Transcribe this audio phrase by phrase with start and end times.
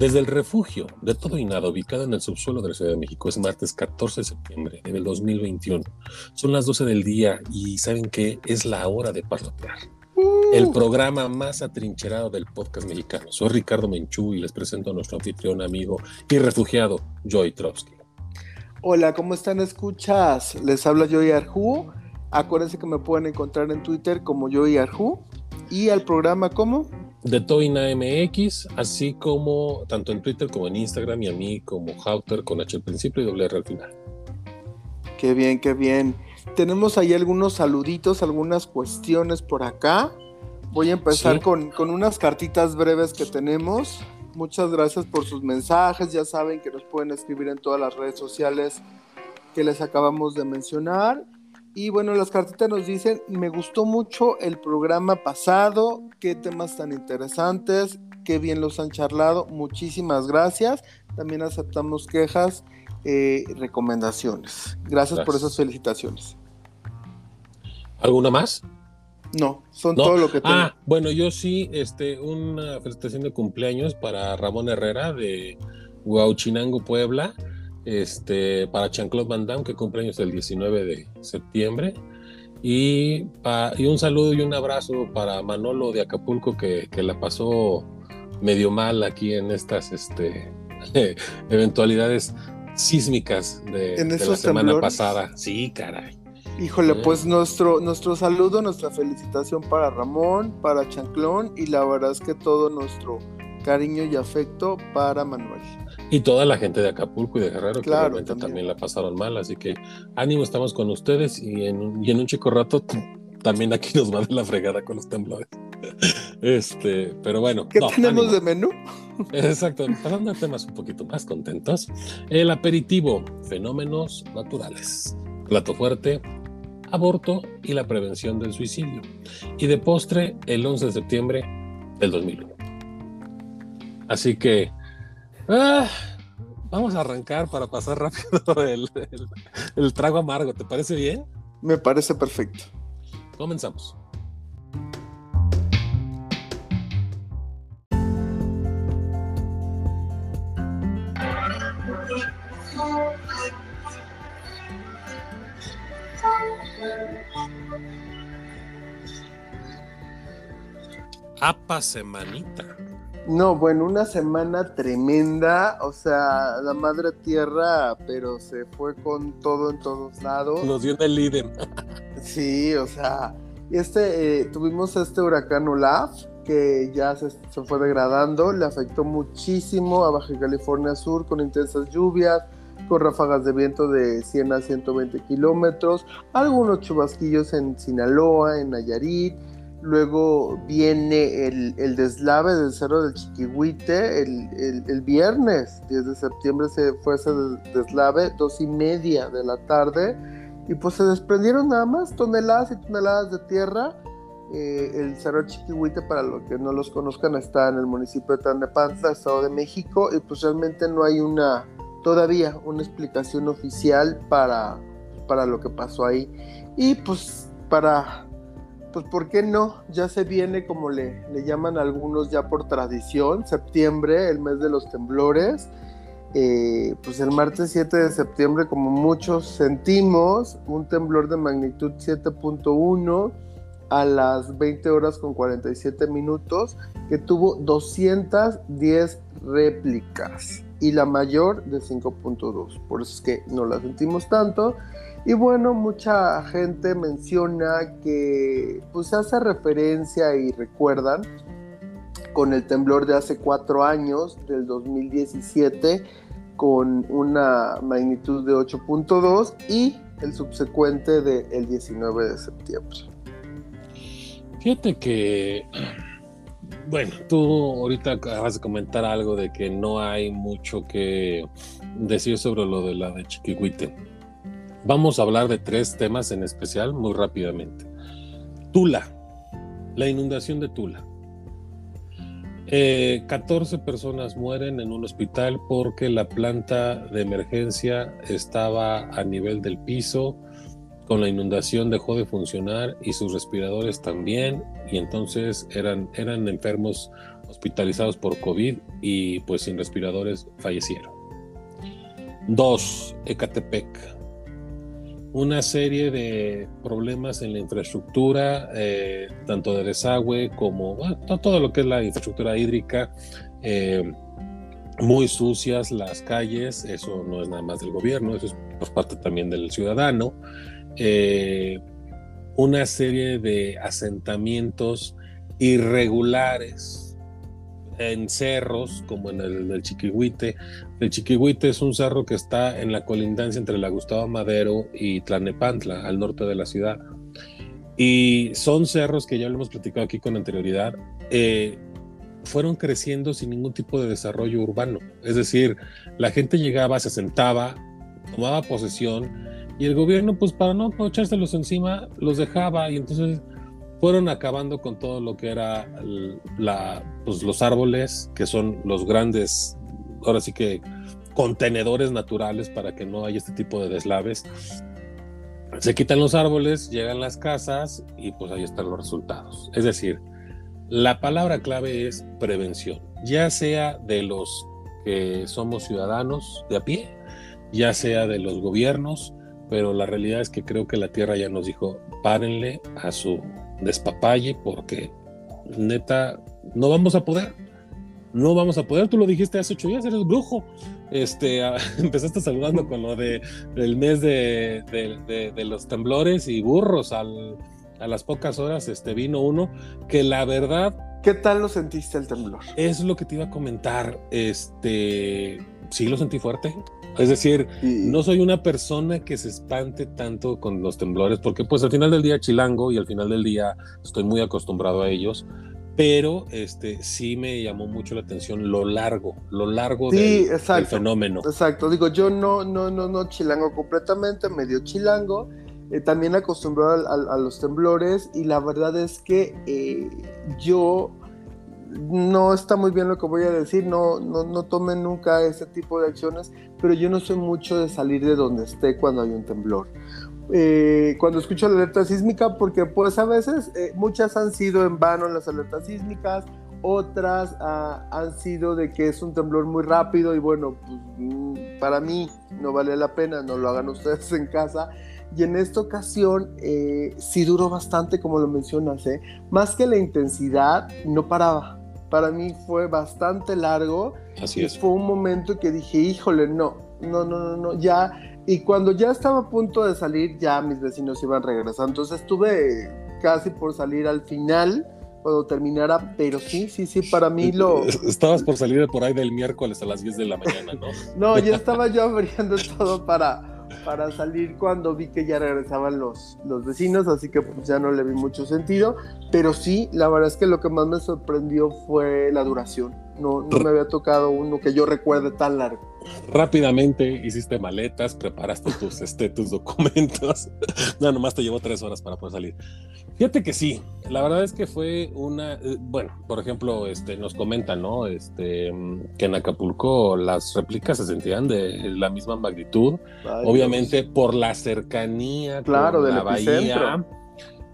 [0.00, 2.96] Desde el refugio de todo y nada, ubicado en el subsuelo de la Ciudad de
[2.96, 5.84] México, es martes 14 de septiembre del 2021.
[6.32, 9.76] Son las 12 del día y saben que es la hora de parlotear.
[10.16, 10.54] Uh.
[10.54, 13.30] El programa más atrincherado del podcast mexicano.
[13.30, 15.98] Soy Ricardo Menchú y les presento a nuestro anfitrión, amigo
[16.30, 17.92] y refugiado, Joy Trotsky.
[18.80, 19.60] Hola, ¿cómo están?
[19.60, 20.54] ¿Escuchas?
[20.64, 21.92] Les habla Joy Arjú.
[22.30, 25.20] Acuérdense que me pueden encontrar en Twitter como Joy Arjú.
[25.68, 26.88] Y al programa como
[27.22, 31.92] de Toina MX, así como tanto en Twitter como en Instagram y a mí como
[32.04, 33.90] Hauter con H al principio y doble R al final.
[35.18, 36.14] Qué bien, qué bien.
[36.56, 40.10] Tenemos ahí algunos saluditos, algunas cuestiones por acá.
[40.72, 41.40] Voy a empezar Sí.
[41.42, 44.00] con, con unas cartitas breves que tenemos.
[44.34, 46.12] Muchas gracias por sus mensajes.
[46.12, 48.80] Ya saben que nos pueden escribir en todas las redes sociales
[49.54, 51.24] que les acabamos de mencionar.
[51.74, 56.92] Y bueno, las cartitas nos dicen, me gustó mucho el programa pasado, qué temas tan
[56.92, 60.82] interesantes, qué bien los han charlado, muchísimas gracias.
[61.16, 62.64] También aceptamos quejas,
[63.04, 64.78] eh, recomendaciones.
[64.84, 66.36] Gracias, por esas felicitaciones.
[68.00, 68.62] ¿Alguna más?
[69.38, 70.02] No, son No.
[70.02, 70.54] todo lo que tengo.
[70.54, 75.56] Ah, bueno, yo sí, este, una felicitación de cumpleaños para Ramón Herrera de
[76.04, 77.34] Huauchinango, Puebla,
[77.90, 81.94] este, para Jean-Claude Van Damme, que cumpleaños el 19 de septiembre,
[82.62, 87.18] y, pa- y un saludo y un abrazo para Manolo de Acapulco, que, que la
[87.18, 87.84] pasó
[88.42, 90.52] medio mal aquí en estas este,
[91.50, 92.34] eventualidades
[92.74, 94.96] sísmicas de, En de la semana temblores.
[94.96, 95.36] pasada.
[95.36, 96.16] Sí, caray.
[96.58, 102.20] Híjole, pues nuestro, nuestro saludo, nuestra felicitación para Ramón, para Chanclón y la verdad es
[102.20, 103.18] que todo nuestro
[103.60, 105.60] cariño y afecto para Manuel.
[106.10, 108.48] Y toda la gente de Acapulco y de Guerrero, que Claro, realmente también.
[108.48, 108.66] también.
[108.66, 109.36] la pasaron mal.
[109.36, 109.74] Así que
[110.16, 112.84] ánimo, estamos con ustedes y en, un- y en un chico rato
[113.42, 115.48] también aquí nos va de la fregada con los temblores.
[116.42, 117.68] Este, pero bueno.
[117.68, 118.32] ¿Qué no, tenemos ánimo.
[118.32, 118.68] de menú?
[119.32, 121.86] Exacto, pasando a temas un poquito más contentos.
[122.30, 125.16] El aperitivo, fenómenos naturales.
[125.48, 126.20] Plato fuerte,
[126.92, 129.02] aborto y la prevención del suicidio.
[129.58, 131.44] Y de postre, el 11 de septiembre
[131.98, 132.49] del 2001.
[134.10, 134.72] Así que
[135.48, 135.86] ah,
[136.68, 139.28] vamos a arrancar para pasar rápido el, el-
[139.76, 140.52] el trago amargo.
[140.52, 141.24] ¿Te parece bien?
[141.62, 142.64] Me parece perfecto.
[143.38, 143.94] Comenzamos.
[161.40, 162.76] Apa semanita.
[163.30, 169.70] No, bueno, una semana tremenda, o sea, la madre tierra, pero se fue con todo
[169.70, 170.64] en todos lados.
[170.64, 171.48] Nos dio el líder.
[172.22, 173.32] Sí, o sea,
[173.70, 180.04] este, eh, tuvimos este huracán Olaf que ya se, se fue degradando, le afectó muchísimo
[180.04, 182.42] a Baja California Sur con intensas lluvias,
[182.88, 189.36] con ráfagas de viento de 100 a 120 kilómetros, algunos chubasquillos en Sinaloa, en Nayarit,
[189.82, 196.68] luego viene el, el deslave del Cerro del Chiquihuite, el, el- viernes 10 de septiembre
[196.68, 200.16] se fue ese des- deslave, dos y media de la tarde,
[200.68, 203.94] y pues se desprendieron nada más toneladas y toneladas de tierra.
[204.52, 208.42] Eh, el Cerro Chiquihuite, para los que no los conozcan, está en el municipio de
[208.42, 211.64] Tlalnepantla, Estado de México, y pues realmente no hay una,
[212.02, 214.76] todavía una explicación oficial para,
[215.28, 216.28] para lo que pasó ahí.
[216.76, 218.26] Y pues para,
[218.92, 219.82] pues ¿por qué no?
[219.90, 224.68] Ya se viene, como le, le llaman algunos ya por tradición, septiembre, el mes de
[224.68, 225.68] los temblores.
[226.34, 233.32] Eh, pues el martes 7 de septiembre, como muchos sentimos, un temblor de magnitud 7.1
[233.90, 236.76] a las 20 horas con 47 minutos,
[237.08, 242.80] que tuvo 210 réplicas y la mayor de 5.2.
[242.88, 244.76] Por eso es que no la sentimos tanto.
[245.26, 251.22] Y bueno, mucha gente menciona que pues hace referencia y recuerdan
[252.32, 256.04] con el temblor de hace cuatro años, del 2017,
[256.56, 262.98] con una magnitud de 8.2 y el subsecuente del 19 de septiembre.
[264.60, 265.64] Fíjate que,
[266.90, 271.44] bueno, tú ahorita acabas de comentar algo de que no hay mucho que
[271.96, 273.94] decir sobre lo de la de Chiquihuite.
[274.84, 277.86] Vamos a hablar de tres temas en especial muy rápidamente.
[278.72, 279.06] Tula,
[279.94, 281.04] la inundación de Tula.
[282.66, 289.62] Eh, 14 personas mueren en un hospital porque la planta de emergencia estaba a nivel
[289.62, 290.36] del piso,
[291.10, 294.62] con la inundación dejó de funcionar y sus respiradores también,
[294.92, 297.10] y entonces eran, eran enfermos
[297.48, 301.10] hospitalizados por COVID y pues sin respiradores fallecieron.
[302.46, 303.88] Dos, Ecatepec.
[305.32, 310.96] Una serie de problemas en la infraestructura, eh, tanto de desagüe como
[311.42, 313.12] todo lo que es la infraestructura hídrica,
[313.62, 314.12] eh,
[315.00, 319.50] muy sucias las calles, eso no es nada más del gobierno, eso es parte también
[319.50, 320.34] del ciudadano.
[320.96, 321.78] Eh,
[322.56, 325.16] una serie de asentamientos
[325.58, 327.16] irregulares
[327.98, 330.56] en cerros, como en el del Chiquihuite.
[331.00, 335.20] El Chiquihuite es un cerro que está en la colindancia entre la Gustavo Madero y
[335.20, 336.98] Tlanepantla, al norte de la ciudad.
[337.96, 340.94] Y son cerros que ya lo hemos platicado aquí con anterioridad,
[341.30, 341.78] eh,
[342.44, 344.98] fueron creciendo sin ningún tipo de desarrollo urbano.
[345.22, 345.76] Es decir,
[346.16, 347.74] la gente llegaba, se sentaba,
[348.34, 349.30] tomaba posesión
[349.80, 353.40] y el gobierno, pues para no echárselos encima, los dejaba y entonces
[353.98, 355.88] fueron acabando con todo lo que era
[356.58, 359.78] la, pues, los árboles, que son los grandes,
[360.26, 360.82] ahora sí que
[361.32, 364.44] contenedores naturales para que no haya este tipo de deslaves.
[365.78, 369.70] Se quitan los árboles, llegan las casas y pues ahí están los resultados.
[369.72, 370.20] Es decir,
[370.90, 374.66] la palabra clave es prevención, ya sea de los
[375.06, 377.08] que somos ciudadanos de a pie,
[377.72, 379.32] ya sea de los gobiernos,
[379.70, 383.40] pero la realidad es que creo que la Tierra ya nos dijo, párenle a su
[383.80, 385.10] despapalle porque
[385.78, 386.40] neta
[386.74, 387.54] no vamos a poder.
[388.32, 390.64] No vamos a poder, tú lo dijiste hace ocho días, eres brujo.
[391.10, 391.62] Este,
[391.98, 393.40] empezaste saludando con lo de,
[393.74, 397.12] del mes de, de, los temblores y burros.
[397.12, 397.56] Al,
[397.98, 399.70] a las pocas horas este, vino uno
[400.08, 400.94] que la verdad.
[401.22, 402.60] ¿Qué tal lo sentiste el temblor?
[402.76, 404.18] Es lo que te iba a comentar.
[404.30, 405.58] Este,
[405.90, 406.74] sí lo sentí fuerte.
[407.18, 411.82] Es decir, no soy una persona que se espante tanto con los temblores, porque pues
[411.82, 415.44] al final del día chilango y al final del día estoy muy acostumbrado a ellos,
[415.96, 420.48] pero este sí me llamó mucho la atención lo largo, lo largo del,
[420.86, 421.40] fenómeno.
[421.44, 425.50] Exacto, digo, yo no, no, no, no chilango completamente, medio chilango,
[425.90, 430.08] eh, también acostumbrado a, los temblores y la verdad es que eh,
[430.58, 431.10] yo
[431.90, 435.66] no está muy bien lo que voy a decir, no, no, no tomen nunca ese
[435.66, 439.30] tipo de acciones, pero yo no soy mucho de salir de donde esté cuando hay
[439.30, 439.88] un temblor.
[440.52, 445.28] Eh, cuando escucho la alerta sísmica, porque pues a veces muchas han sido en vano
[445.28, 446.44] las alertas sísmicas,
[446.82, 451.78] otras ah, han sido de que es un temblor muy rápido y bueno, pues, mm,
[451.78, 454.90] para mí no vale la pena, no lo hagan ustedes en casa.
[455.36, 459.04] Y en esta ocasión eh, sí duró bastante, como lo mencionas,
[459.50, 461.80] más que la intensidad, no paraba
[462.10, 464.14] para mí fue bastante largo.
[464.42, 464.78] Así es.
[464.78, 468.10] Fue un momento que dije, híjole, no, no, no, no, no, ya.
[468.46, 471.90] Y cuando ya estaba a punto de salir, ya mis vecinos iban regresando.
[471.92, 472.90] Entonces estuve
[473.22, 474.86] casi por salir al final,
[475.22, 477.84] cuando terminara, pero sí, sí, sí, para mí lo...
[477.84, 480.86] Estabas por salir por ahí del miércoles a las 10 de la mañana, ¿no?
[481.16, 483.49] no, ya estaba yo abriendo todo para
[483.84, 487.92] para salir cuando vi que ya regresaban los, los vecinos, así que pues ya no
[487.92, 488.96] le vi mucho sentido,
[489.30, 493.42] pero sí, la verdad es que lo que más me sorprendió fue la duración, no,
[493.42, 495.90] no me había tocado uno que yo recuerde tan largo
[496.28, 500.48] rápidamente hiciste maletas, preparaste tus, este, tus documentos.
[501.00, 502.54] no, nomás te llevó tres horas para poder salir.
[503.16, 507.34] Fíjate que sí, la verdad es que fue una, eh, bueno, por ejemplo, este, nos
[507.34, 508.06] comentan, ¿no?
[508.06, 508.72] Este,
[509.18, 512.98] que en Acapulco las réplicas se sentían de la misma magnitud,
[513.44, 517.04] obviamente por la cercanía claro, de la bahía.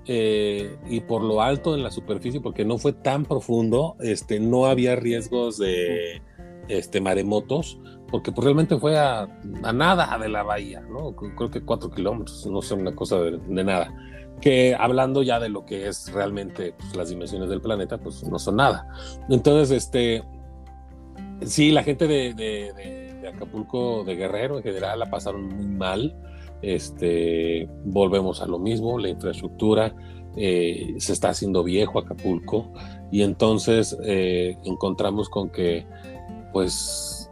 [0.08, 4.66] Eh, y por lo alto en la superficie, porque no fue tan profundo, este, no
[4.66, 6.22] había riesgos de
[6.68, 9.26] este, maremotos, porque pues, realmente fue a,
[9.74, 11.14] nada de la bahía, ¿no?
[11.16, 13.92] Creo que cuatro kilómetros, no sé, una cosa de, nada.
[14.40, 18.38] Que hablando ya de lo que es realmente pues, las dimensiones del planeta, pues no
[18.38, 18.86] son nada.
[19.28, 20.22] Entonces, este,
[21.44, 26.14] sí, la gente de, de, Acapulco, de Guerrero en general, la pasaron muy mal.
[26.62, 29.94] Este, volvemos a lo mismo, la infraestructura,
[30.36, 32.70] eh, se está haciendo viejo Acapulco
[33.10, 35.86] y entonces eh, encontramos con que
[36.52, 37.30] pues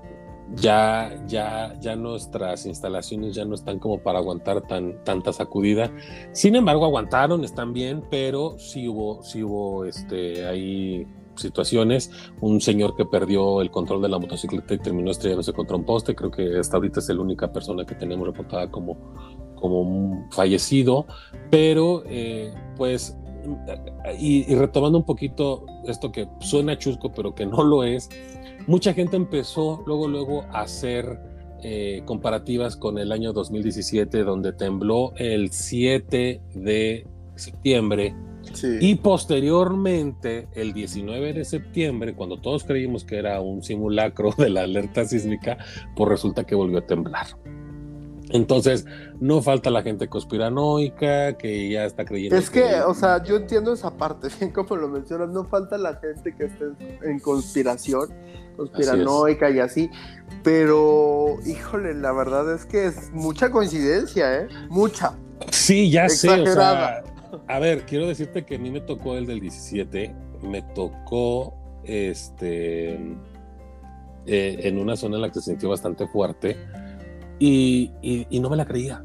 [0.54, 5.90] ya, ya, ya nuestras instalaciones ya no están como para aguantar tan, tanta sacudida.
[6.32, 12.10] Sin embargo, aguantaron, están bien, pero sí hubo, sí hubo este, ahí situaciones.
[12.40, 16.14] Un señor que perdió el control de la motocicleta y terminó estrellándose contra un poste.
[16.14, 18.96] Creo que hasta ahorita es la única persona que tenemos reportada como,
[19.54, 21.06] como fallecido.
[21.50, 23.16] Pero, eh, pues,
[24.18, 28.08] y, y retomando un poquito esto que suena chusco, pero que no lo es
[28.66, 31.20] mucha gente empezó luego, luego a hacer
[31.62, 38.14] eh, comparativas con el año 2017, donde tembló el 7 de septiembre
[38.80, 44.62] Y posteriormente, el 19 de septiembre, cuando todos creímos que era un simulacro de la
[44.62, 45.58] alerta sísmica,
[45.96, 47.26] pues resulta que volvió a temblar.
[48.30, 48.84] Entonces,
[49.20, 52.36] no falta la gente conspiranoica que ya está creyendo.
[52.36, 55.94] Es que, o sea, yo entiendo esa parte, bien como lo mencionas, no falta la
[55.96, 56.64] gente que esté
[57.02, 58.08] en conspiración,
[58.56, 59.90] conspiranoica y así,
[60.42, 64.48] pero, híjole, la verdad es que es mucha coincidencia, ¿eh?
[64.68, 65.16] Mucha.
[65.50, 67.02] Sí, ya sé, o sea,
[67.48, 72.94] a ver, quiero decirte que a mí me tocó el del 17, me tocó este
[74.26, 76.56] eh, en una zona en la que se sintió bastante fuerte
[77.38, 77.90] y,
[78.30, 79.04] no me la creía.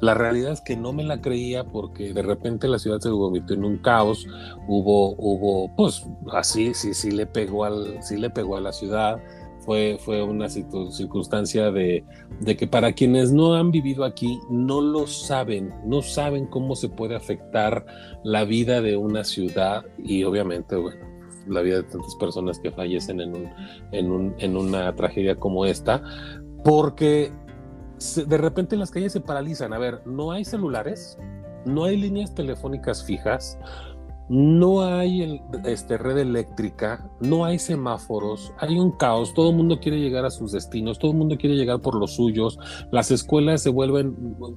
[0.00, 3.54] La realidad es que no me la creía porque de repente la ciudad se vomitó
[3.54, 4.26] en un caos,
[4.66, 9.22] hubo, hubo, pues así, sí, sí le pegó al, sí le pegó a la ciudad.
[9.64, 12.04] Fue, fue una circunstancia de,
[12.40, 16.88] de que para quienes no han vivido aquí no lo saben, no saben cómo se
[16.88, 17.86] puede afectar
[18.24, 21.06] la vida de una ciudad y obviamente, bueno,
[21.46, 23.50] la vida de tantas personas que fallecen en, un,
[23.92, 26.02] en, un, en una tragedia como esta,
[26.62, 27.32] porque
[28.26, 29.72] de repente las calles se paralizan.
[29.72, 31.18] A ver, no hay celulares,
[31.64, 33.58] no hay líneas telefónicas fijas,
[34.28, 40.00] no hay este, red eléctrica, no hay semáforos, hay un caos, todo el mundo quiere
[40.00, 42.58] llegar a sus destinos, todo el mundo quiere llegar por los suyos,
[42.90, 44.14] las escuelas se vuelven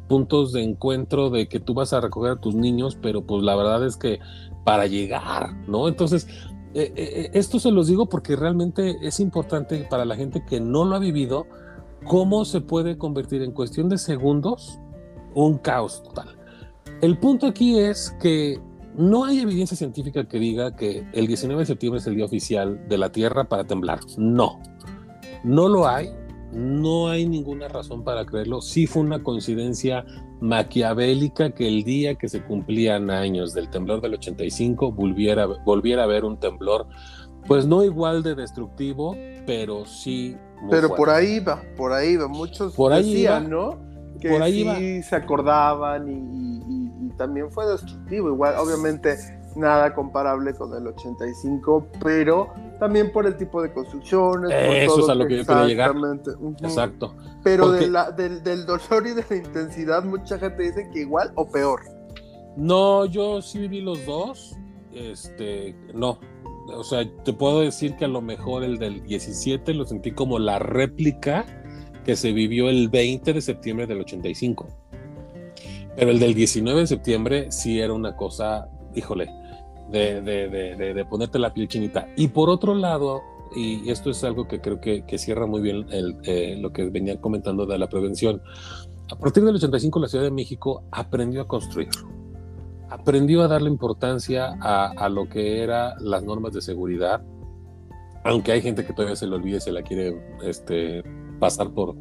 [0.08, 3.56] puntos de encuentro de que tú vas a recoger a tus niños, pero pues la
[3.56, 4.20] verdad es que
[4.64, 5.88] para llegar, ¿no?
[5.88, 6.28] Entonces,
[6.74, 10.86] eh, eh, esto se los digo porque realmente es importante para la gente que no
[10.86, 11.46] lo ha vivido,
[12.06, 14.80] cómo se puede convertir en cuestión de segundos
[15.34, 16.38] un caos total.
[17.02, 18.60] El punto aquí es que
[18.98, 22.88] no hay evidencia científica que diga que el 19 de septiembre es el día oficial
[22.88, 24.00] de la Tierra para temblar.
[24.18, 24.60] No,
[25.44, 26.10] no lo hay.
[26.54, 28.62] No hay ninguna razón para creerlo.
[28.62, 30.06] Sí fue una coincidencia
[30.40, 36.06] maquiavélica que el día que se cumplían años del temblor del 85 volviera, volviera a
[36.06, 36.88] haber un temblor,
[37.48, 40.38] pues no igual de destructivo, pero sí
[40.70, 42.28] pero por ahí va, por ahí va.
[42.28, 43.80] Muchos por ahí decían, ¿no?
[44.20, 46.77] Que por ahí sí se acordaban y,
[47.18, 48.30] también fue destructivo.
[48.30, 49.18] Igual, obviamente,
[49.56, 54.52] nada comparable con el 85, pero también por el tipo de construcciones.
[54.52, 55.96] Eso es a lo que yo quería llegar.
[56.62, 57.16] Exacto.
[57.44, 57.94] Pero del,
[58.44, 61.82] del dolor y de la intensidad, mucha gente dice que igual o peor.
[62.56, 64.56] No, yo sí viví los dos.
[64.94, 66.18] Este, no,
[66.74, 70.40] o sea, te puedo decir que a lo mejor el del 17 lo sentí como
[70.40, 71.46] la réplica
[72.04, 74.68] que se vivió el 20 de septiembre del 85.
[75.98, 79.30] Pero el del 19 de septiembre sí era una cosa, híjole,
[79.90, 80.48] de, de,
[80.94, 82.08] de, ponerte la piel chinita.
[82.16, 83.22] Y por otro lado,
[83.54, 87.20] y esto es algo que creo que, que cierra muy bien eh, lo que venía
[87.20, 88.42] comentando de la prevención,
[89.12, 92.18] a partir del 85 la Ciudad de México aprendió a construirlo
[92.90, 97.22] aprendió a darle importancia a, lo que eran las normas de seguridad,
[98.24, 101.04] aunque hay gente que todavía se le olvide, se la quiere este,
[101.40, 101.96] pasar por,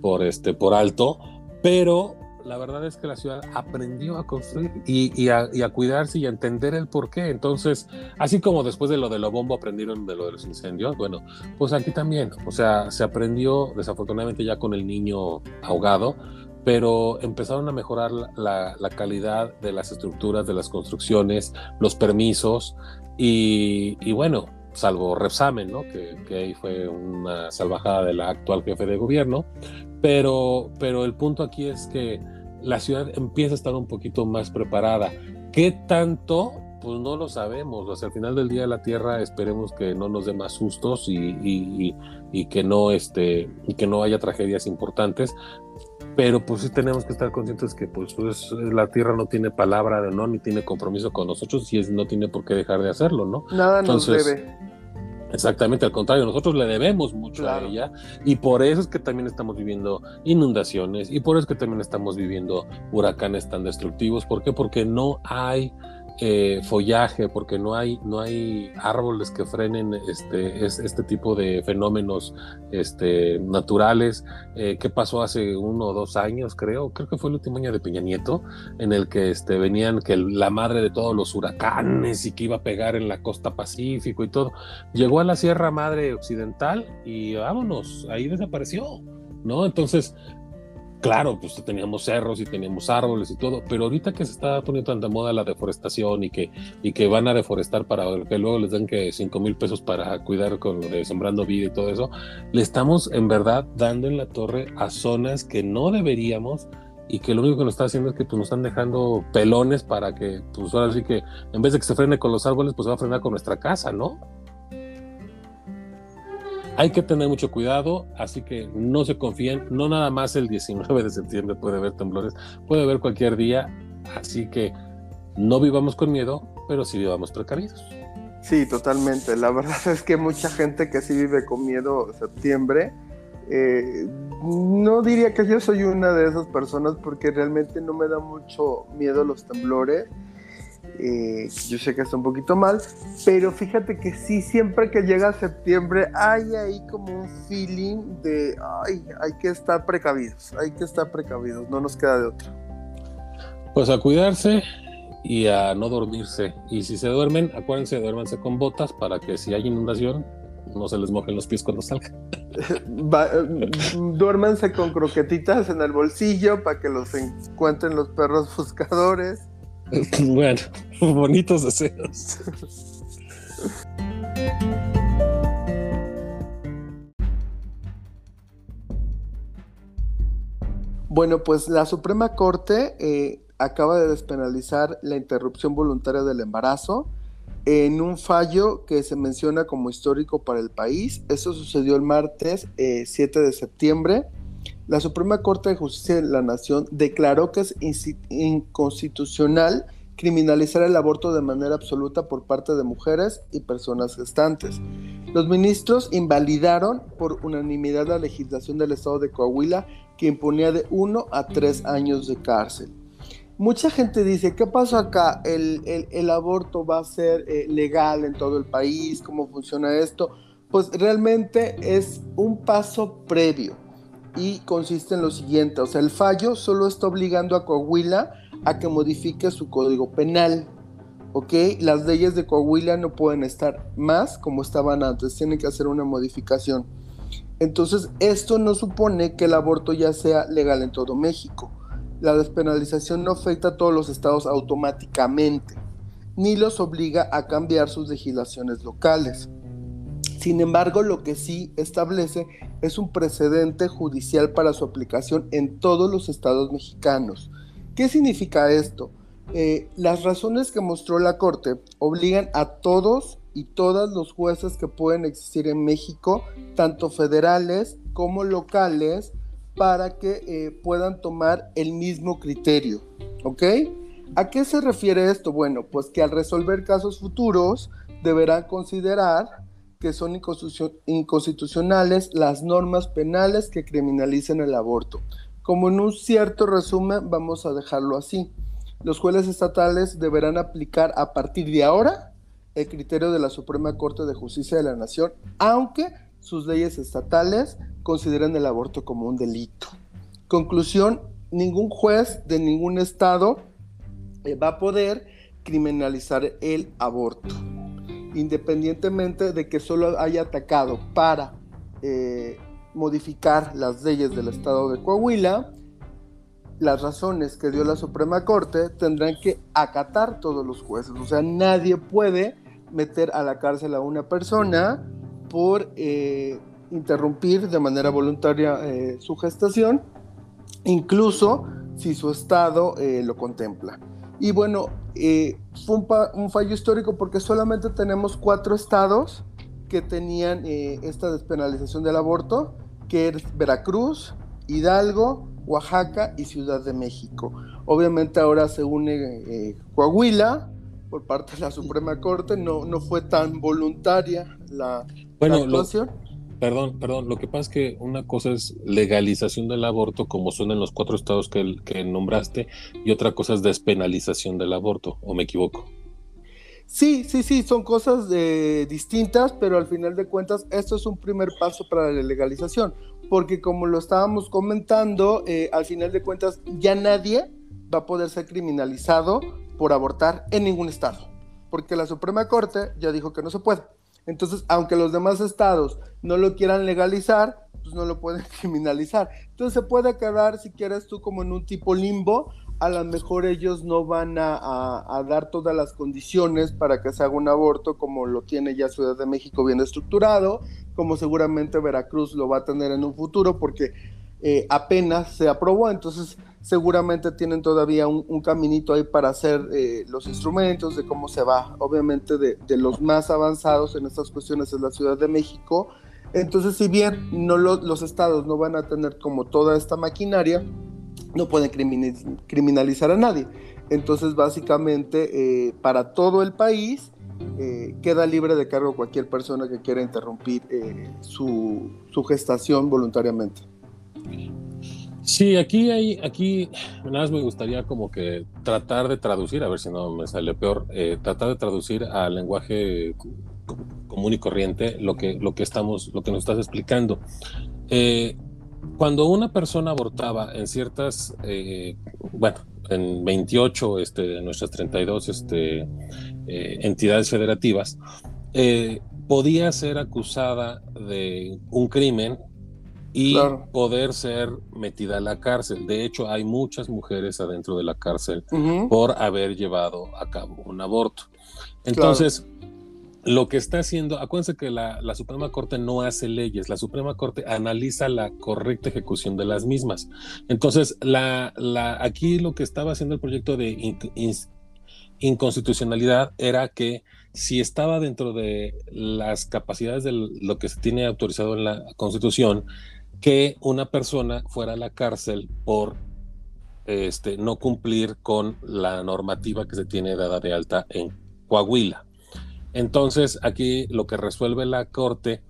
[0.00, 1.18] por, este, por alto,
[1.62, 6.28] pero la verdad es que la ciudad aprendió a construir y, a, cuidarse y a
[6.28, 7.28] entender el por qué.
[7.30, 10.96] Entonces, así como después de lo de lo bombo aprendieron de lo de los incendios,
[10.96, 11.22] bueno,
[11.58, 16.16] pues aquí también, o sea, se aprendió desafortunadamente ya con el niño ahogado,
[16.64, 22.76] pero empezaron a mejorar la, calidad de las estructuras, de las construcciones, los permisos
[23.16, 25.82] y, bueno, salvo Repsamen, ¿no?
[25.82, 29.44] que, ahí fue una salvajada de la actual jefe de gobierno,
[30.00, 32.20] pero, pero el punto aquí es que
[32.62, 35.10] la ciudad empieza a estar un poquito más preparada.
[35.52, 36.52] ¿Qué tanto?
[36.80, 37.98] Pues no lo sabemos.
[37.98, 41.08] Sea, al final del día de la Tierra esperemos que no nos dé más sustos
[41.08, 41.94] y, y,
[42.32, 45.34] y, que no este, y que no haya tragedias importantes
[46.20, 50.02] pero pues sí tenemos que estar conscientes que pues, pues, la tierra no tiene palabra
[50.10, 53.24] no ni tiene compromiso con nosotros y es, no tiene por qué dejar de hacerlo,
[53.24, 53.46] ¿no?
[53.50, 54.54] Nada nos debe.
[55.32, 57.90] Exactamente, al contrario, nosotros le debemos mucho a ella
[58.22, 61.80] y por eso es que también estamos viviendo inundaciones y por eso es que también
[61.80, 64.26] estamos viviendo huracanes tan destructivos.
[64.26, 64.52] ¿Por qué?
[64.52, 65.72] Porque no hay
[66.20, 72.34] eh, follaje, porque no hay, no hay árboles que frenen este, este tipo de fenómenos
[72.72, 74.24] este, naturales.
[74.54, 76.90] Eh, ¿Qué pasó hace uno o dos años, creo?
[76.90, 78.42] Creo que fue el último año de Peña Nieto,
[78.78, 82.56] en el que este, venían que la madre de todos los huracanes y que iba
[82.56, 84.52] a pegar en la costa Pacífico y todo.
[84.92, 89.00] Llegó a la Sierra Madre Occidental y vámonos, ahí desapareció.
[89.44, 89.64] ¿no?
[89.64, 90.14] Entonces,
[91.00, 94.92] claro, pues teníamos cerros y teníamos árboles y todo, pero ahorita que se está poniendo
[94.92, 96.50] tan de moda la deforestación y que,
[96.82, 100.18] y que van a deforestar para que luego les den que 5 mil pesos para
[100.24, 102.10] cuidar con lo de sembrando vida y todo eso,
[102.52, 106.68] le estamos en verdad dando en la torre a zonas que no deberíamos
[107.08, 109.82] y que lo único que nos está haciendo es que pues, nos están dejando pelones
[109.82, 112.72] para que, pues ahora sí que en vez de que se frene con los árboles,
[112.74, 114.20] pues se va a frenar con nuestra casa, ¿no?
[116.76, 121.02] Hay que tener mucho cuidado, así que no se confíen, no nada más el 19
[121.02, 122.34] de septiembre puede haber temblores,
[122.66, 123.68] puede haber cualquier día,
[124.16, 124.72] así que
[125.36, 127.84] no vivamos con miedo, pero sí vivamos precavidos.
[128.42, 129.36] Sí, totalmente.
[129.36, 132.92] La verdad es que mucha gente que sí vive con miedo septiembre,
[133.50, 134.08] eh,
[134.42, 138.86] no diría que yo soy una de esas personas porque realmente no me da mucho
[138.96, 140.06] miedo los temblores.
[141.02, 142.80] Eh, yo sé que está un poquito mal,
[143.24, 149.02] pero fíjate que sí, siempre que llega septiembre hay ahí como un feeling de, ay,
[149.20, 152.52] hay que estar precavidos, hay que estar precavidos, no nos queda de otra.
[153.74, 154.62] Pues a cuidarse
[155.24, 156.54] y a no dormirse.
[156.70, 160.26] Y si se duermen, acuérdense, duérmanse con botas para que si hay inundación,
[160.74, 162.14] no se les mojen los pies cuando salgan.
[164.18, 169.49] duérmanse con croquetitas en el bolsillo para que los encuentren los perros buscadores.
[170.20, 170.60] bueno,
[171.00, 172.38] bonitos deseos.
[181.08, 187.08] Bueno, pues la Suprema Corte eh, acaba de despenalizar la interrupción voluntaria del embarazo
[187.66, 191.22] en un fallo que se menciona como histórico para el país.
[191.28, 194.26] Eso sucedió el martes 7 eh, de septiembre.
[194.90, 197.76] La Suprema Corte de Justicia de la Nación declaró que es
[198.28, 204.80] inconstitucional criminalizar el aborto de manera absoluta por parte de mujeres y personas gestantes.
[205.32, 209.86] Los ministros invalidaron por unanimidad la legislación del Estado de Coahuila
[210.18, 212.92] que imponía de 1 a 3 años de cárcel
[213.58, 215.42] mucha gente dice, ¿qué pasó acá?
[215.44, 219.20] ¿El, aborto va a ser eh, legal en todo el país?
[219.20, 220.30] ¿Cómo funciona esto?
[220.70, 223.76] Pues realmente es un paso previo
[224.36, 228.34] y consiste en lo siguiente, o sea, el fallo solo está obligando a Coahuila
[228.64, 230.66] a que modifique su código penal,
[231.32, 231.52] ¿ok?
[231.80, 236.04] Las leyes de Coahuila no pueden estar más como estaban antes, tienen que hacer una
[236.04, 236.86] modificación.
[237.58, 241.70] Entonces, esto no supone que el aborto ya sea legal en todo México
[242.20, 245.74] la despenalización no afecta a todos los estados automáticamente,
[246.36, 249.48] ni los obliga a cambiar sus legislaciones locales.
[250.40, 252.46] Sin embargo, lo que sí establece
[252.80, 257.50] es un precedente judicial para su aplicación en todos los estados mexicanos.
[257.94, 259.10] ¿Qué significa esto?
[259.52, 264.88] Eh, las razones que mostró la Corte obligan a todos y todas los jueces que
[264.88, 266.42] pueden existir en México,
[266.74, 269.34] tanto federales como locales,
[269.76, 273.02] para que eh, puedan tomar el mismo criterio.
[273.44, 273.62] ¿Ok?
[274.36, 275.52] ¿A qué se refiere esto?
[275.52, 277.90] Bueno, pues que al resolver casos futuros
[278.22, 279.68] deberán considerar
[280.00, 280.40] que son
[281.04, 285.20] inconstitucionales las normas penales que criminalicen el aborto.
[285.60, 288.50] Como en un cierto resumen, vamos a dejarlo así.
[289.04, 292.32] Los jueces estatales deberán aplicar a partir de ahora
[292.74, 297.76] el criterio de la Suprema Corte de Justicia de la Nación, aunque sus leyes estatales
[298.02, 299.88] consideran el aborto como un delito.
[300.48, 303.58] Conclusión, ningún juez de ningún estado
[304.44, 305.26] eh, va a poder
[305.62, 307.54] criminalizar el aborto,
[308.34, 311.54] independientemente de que solo haya atacado para
[312.02, 312.58] eh,
[312.94, 315.72] modificar las leyes del estado de Coahuila,
[316.78, 321.12] las razones que dio la Suprema Corte tendrán que acatar todos los jueces.
[321.20, 322.56] O sea, nadie puede
[322.90, 325.06] meter a la cárcel a una persona
[325.48, 326.58] por eh,
[326.90, 330.02] interrumpir de manera voluntaria eh, su gestación,
[330.84, 331.66] incluso
[331.96, 333.98] si su estado lo contempla.
[334.40, 334.86] Y bueno,
[335.86, 335.96] fue
[336.34, 339.44] un, fallo histórico porque solamente tenemos cuatro estados
[339.88, 342.74] que tenían esta despenalización del aborto,
[343.08, 344.34] que es Veracruz,
[344.66, 347.52] Hidalgo, Oaxaca y Ciudad de México.
[347.84, 350.70] Obviamente ahora se une Coahuila
[351.10, 355.04] por parte de la Suprema Corte, no, no fue tan voluntaria la,
[355.40, 355.66] bueno,
[356.60, 357.28] perdón, perdón.
[357.28, 360.92] Lo que pasa es que una cosa es legalización del aborto, como son en los
[360.92, 362.68] cuatro estados que, nombraste,
[363.04, 365.86] y otra cosa es despenalización del aborto, ¿o me equivoco?
[366.86, 371.16] Sí, sí, sí, son cosas eh, distintas, pero al final de cuentas esto es un
[371.16, 372.94] primer paso para la legalización,
[373.28, 377.48] porque como lo estábamos comentando, eh, al final de cuentas ya nadie
[377.94, 379.40] va a poder ser criminalizado
[379.78, 381.28] por abortar en ningún estado,
[381.70, 383.82] porque la Suprema Corte ya dijo que no se puede.
[384.26, 389.30] Entonces, aunque los demás estados no lo quieran legalizar, pues no lo pueden criminalizar.
[389.50, 392.52] Entonces se puede quedar, si quieres tú, como en un tipo limbo.
[392.78, 397.34] A lo mejor ellos no van a, dar todas las condiciones para que se haga
[397.34, 400.60] un aborto como lo tiene ya Ciudad de México bien estructurado,
[400.94, 403.92] como seguramente Veracruz lo va a tener en un futuro porque
[404.40, 405.90] eh, apenas se aprobó.
[405.90, 411.42] Entonces seguramente tienen todavía un, caminito ahí para hacer eh, los instrumentos, de cómo se
[411.42, 411.74] va.
[411.78, 415.88] Obviamente de, los más avanzados en estas cuestiones es la Ciudad de México.
[416.32, 420.62] Entonces, si bien no los estados no van a tener como toda esta maquinaria,
[421.34, 421.70] no pueden
[422.46, 423.46] criminalizar a nadie.
[423.90, 427.12] Entonces, básicamente, eh, para todo el país,
[427.58, 430.62] eh, queda libre de cargo cualquier persona que quiera interrumpir
[431.20, 433.62] su, su gestación voluntariamente.
[435.22, 436.70] Sí, aquí hay, aquí
[437.04, 440.54] nada más me gustaría como que tratar de traducir, a ver si no me sale
[440.54, 443.14] peor, eh, tratar de traducir al lenguaje
[444.08, 447.20] común y corriente lo que, lo que estamos, lo que nos estás explicando.
[447.88, 448.36] Eh,
[448.96, 451.96] cuando una persona abortaba en ciertas, eh,
[452.32, 455.86] bueno, en 28 este, de nuestras 32 este,
[456.46, 457.98] entidades federativas,
[459.28, 462.38] podía ser acusada de un crimen
[463.12, 463.36] y
[463.72, 465.86] poder ser metida a la cárcel.
[465.86, 468.44] De hecho, hay muchas mujeres adentro de la cárcel
[468.88, 471.24] por haber llevado a cabo un aborto.
[471.84, 472.46] Entonces,
[473.24, 477.44] lo que está haciendo, acuérdense que la, Suprema Corte no hace leyes, la Suprema Corte
[477.46, 480.08] analiza la correcta ejecución de las mismas.
[480.48, 483.96] Entonces, la, la, aquí lo que estaba haciendo el proyecto de
[485.18, 487.02] inconstitucionalidad era que
[487.32, 492.64] si estaba dentro de las capacidades de lo que se tiene autorizado en la Constitución,
[493.20, 495.94] que una persona fuera a la cárcel por
[496.86, 502.06] este, no cumplir con la normativa que se tiene dada de alta en Coahuila.
[502.72, 505.42] Entonces, aquí lo que resuelve la Corte,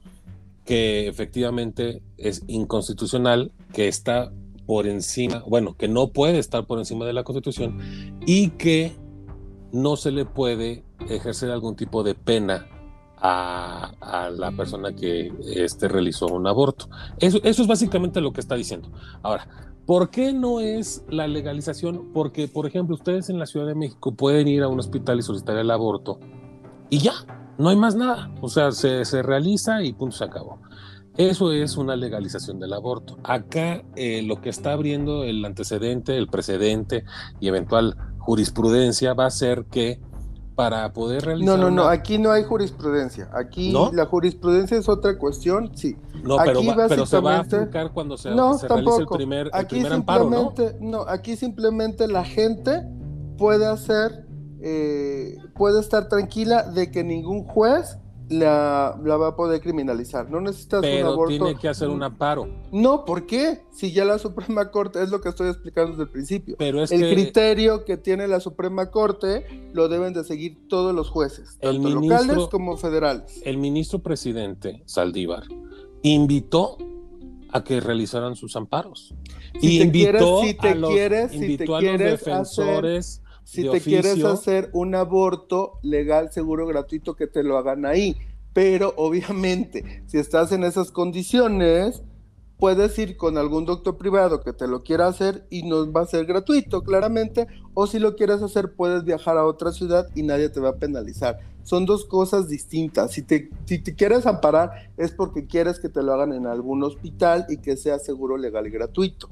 [0.65, 4.33] que efectivamente es inconstitucional, que está
[4.67, 8.93] por encima, bueno, que no puede estar por encima de la Constitución y que
[9.73, 12.67] no se le puede ejercer algún tipo de pena
[13.17, 16.89] a, la persona que este, realizó un aborto.
[17.19, 18.89] Eso, eso es básicamente lo que está diciendo.
[19.23, 19.47] Ahora,
[19.87, 22.13] ¿por qué no es la legalización?
[22.15, 25.23] Porque, por ejemplo, ustedes en la Ciudad de México pueden ir a un hospital y
[25.23, 26.19] solicitar el aborto
[26.91, 27.15] y ya,
[27.59, 28.31] no hay más nada.
[28.41, 30.59] O sea, se, se realiza y punto, se acabó.
[31.17, 33.19] Eso es una legalización del aborto.
[33.25, 37.05] Acá eh, lo que está abriendo el antecedente, el precedente
[37.41, 40.01] y eventual jurisprudencia va a ser que
[40.55, 41.59] para poder realizar.
[41.59, 43.31] No, no, no, aquí no hay jurisprudencia.
[43.33, 45.97] Aquí la jurisprudencia es otra cuestión, sí.
[46.23, 49.77] No, pero, pero, se va a aplicar cuando se, no, realice el primer, el aquí
[49.77, 50.53] primer amparo, ¿no?
[50.81, 51.01] ¿no?
[51.03, 52.83] aquí simplemente la gente
[53.39, 54.27] puede hacer,
[54.63, 57.99] eh, puede estar tranquila de que ningún juez
[58.31, 60.31] la, va a poder criminalizar.
[60.31, 61.29] No necesitas un aborto.
[61.29, 62.49] tiene que hacer un amparo.
[62.73, 63.63] No, ¿por qué?
[63.73, 66.57] Si ya la Suprema Corte, es lo que estoy explicando desde el principio.
[66.59, 71.11] Pero es el criterio que tiene la Suprema Corte lo deben de seguir todos los
[71.11, 73.41] jueces, tanto locales como federales.
[73.45, 75.45] El ministro presidente Saldívar
[76.03, 76.79] invitó
[77.53, 79.15] a que realizaran sus amparos.
[79.61, 83.20] y invitó si te quieres, si te quieres defensores
[83.51, 88.17] si te quieres hacer un aborto legal, seguro, gratuito, que te lo hagan ahí.
[88.53, 92.05] Pero obviamente, si estás en esas condiciones,
[92.59, 96.07] puedes ir con algún doctor privado que te lo quiera hacer y no va a
[96.07, 97.49] ser gratuito, claramente.
[97.75, 100.77] O si lo quieres hacer, puedes viajar a otra ciudad y nadie te va a
[100.77, 101.41] penalizar.
[101.65, 103.11] Son dos cosas distintas.
[103.11, 106.85] Si te, si te quieres amparar, es porque quieres que te lo hagan en algún
[106.85, 109.29] hospital y que sea seguro, legal y gratuito.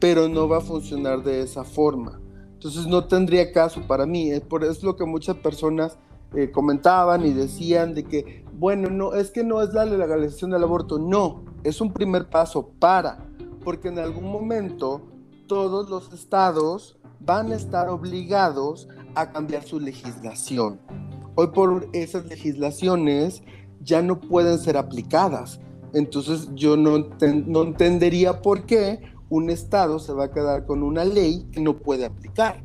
[0.00, 2.20] Pero no va a funcionar de esa forma.
[2.64, 4.30] Entonces no tendría caso para mí.
[4.30, 5.98] Es por eso lo que muchas personas
[6.34, 10.62] eh, comentaban y decían de que, bueno, no, es que no es la legalización del
[10.62, 10.98] aborto.
[10.98, 13.28] No, es un primer paso para,
[13.62, 15.02] porque en algún momento
[15.46, 20.80] todos los estados van a estar obligados a cambiar su legislación.
[21.34, 23.42] Hoy por esas legislaciones
[23.82, 25.60] ya no pueden ser aplicadas.
[25.92, 27.10] Entonces yo no,
[27.46, 31.78] no entendería por qué un Estado se va a quedar con una ley que no
[31.78, 32.62] puede aplicar.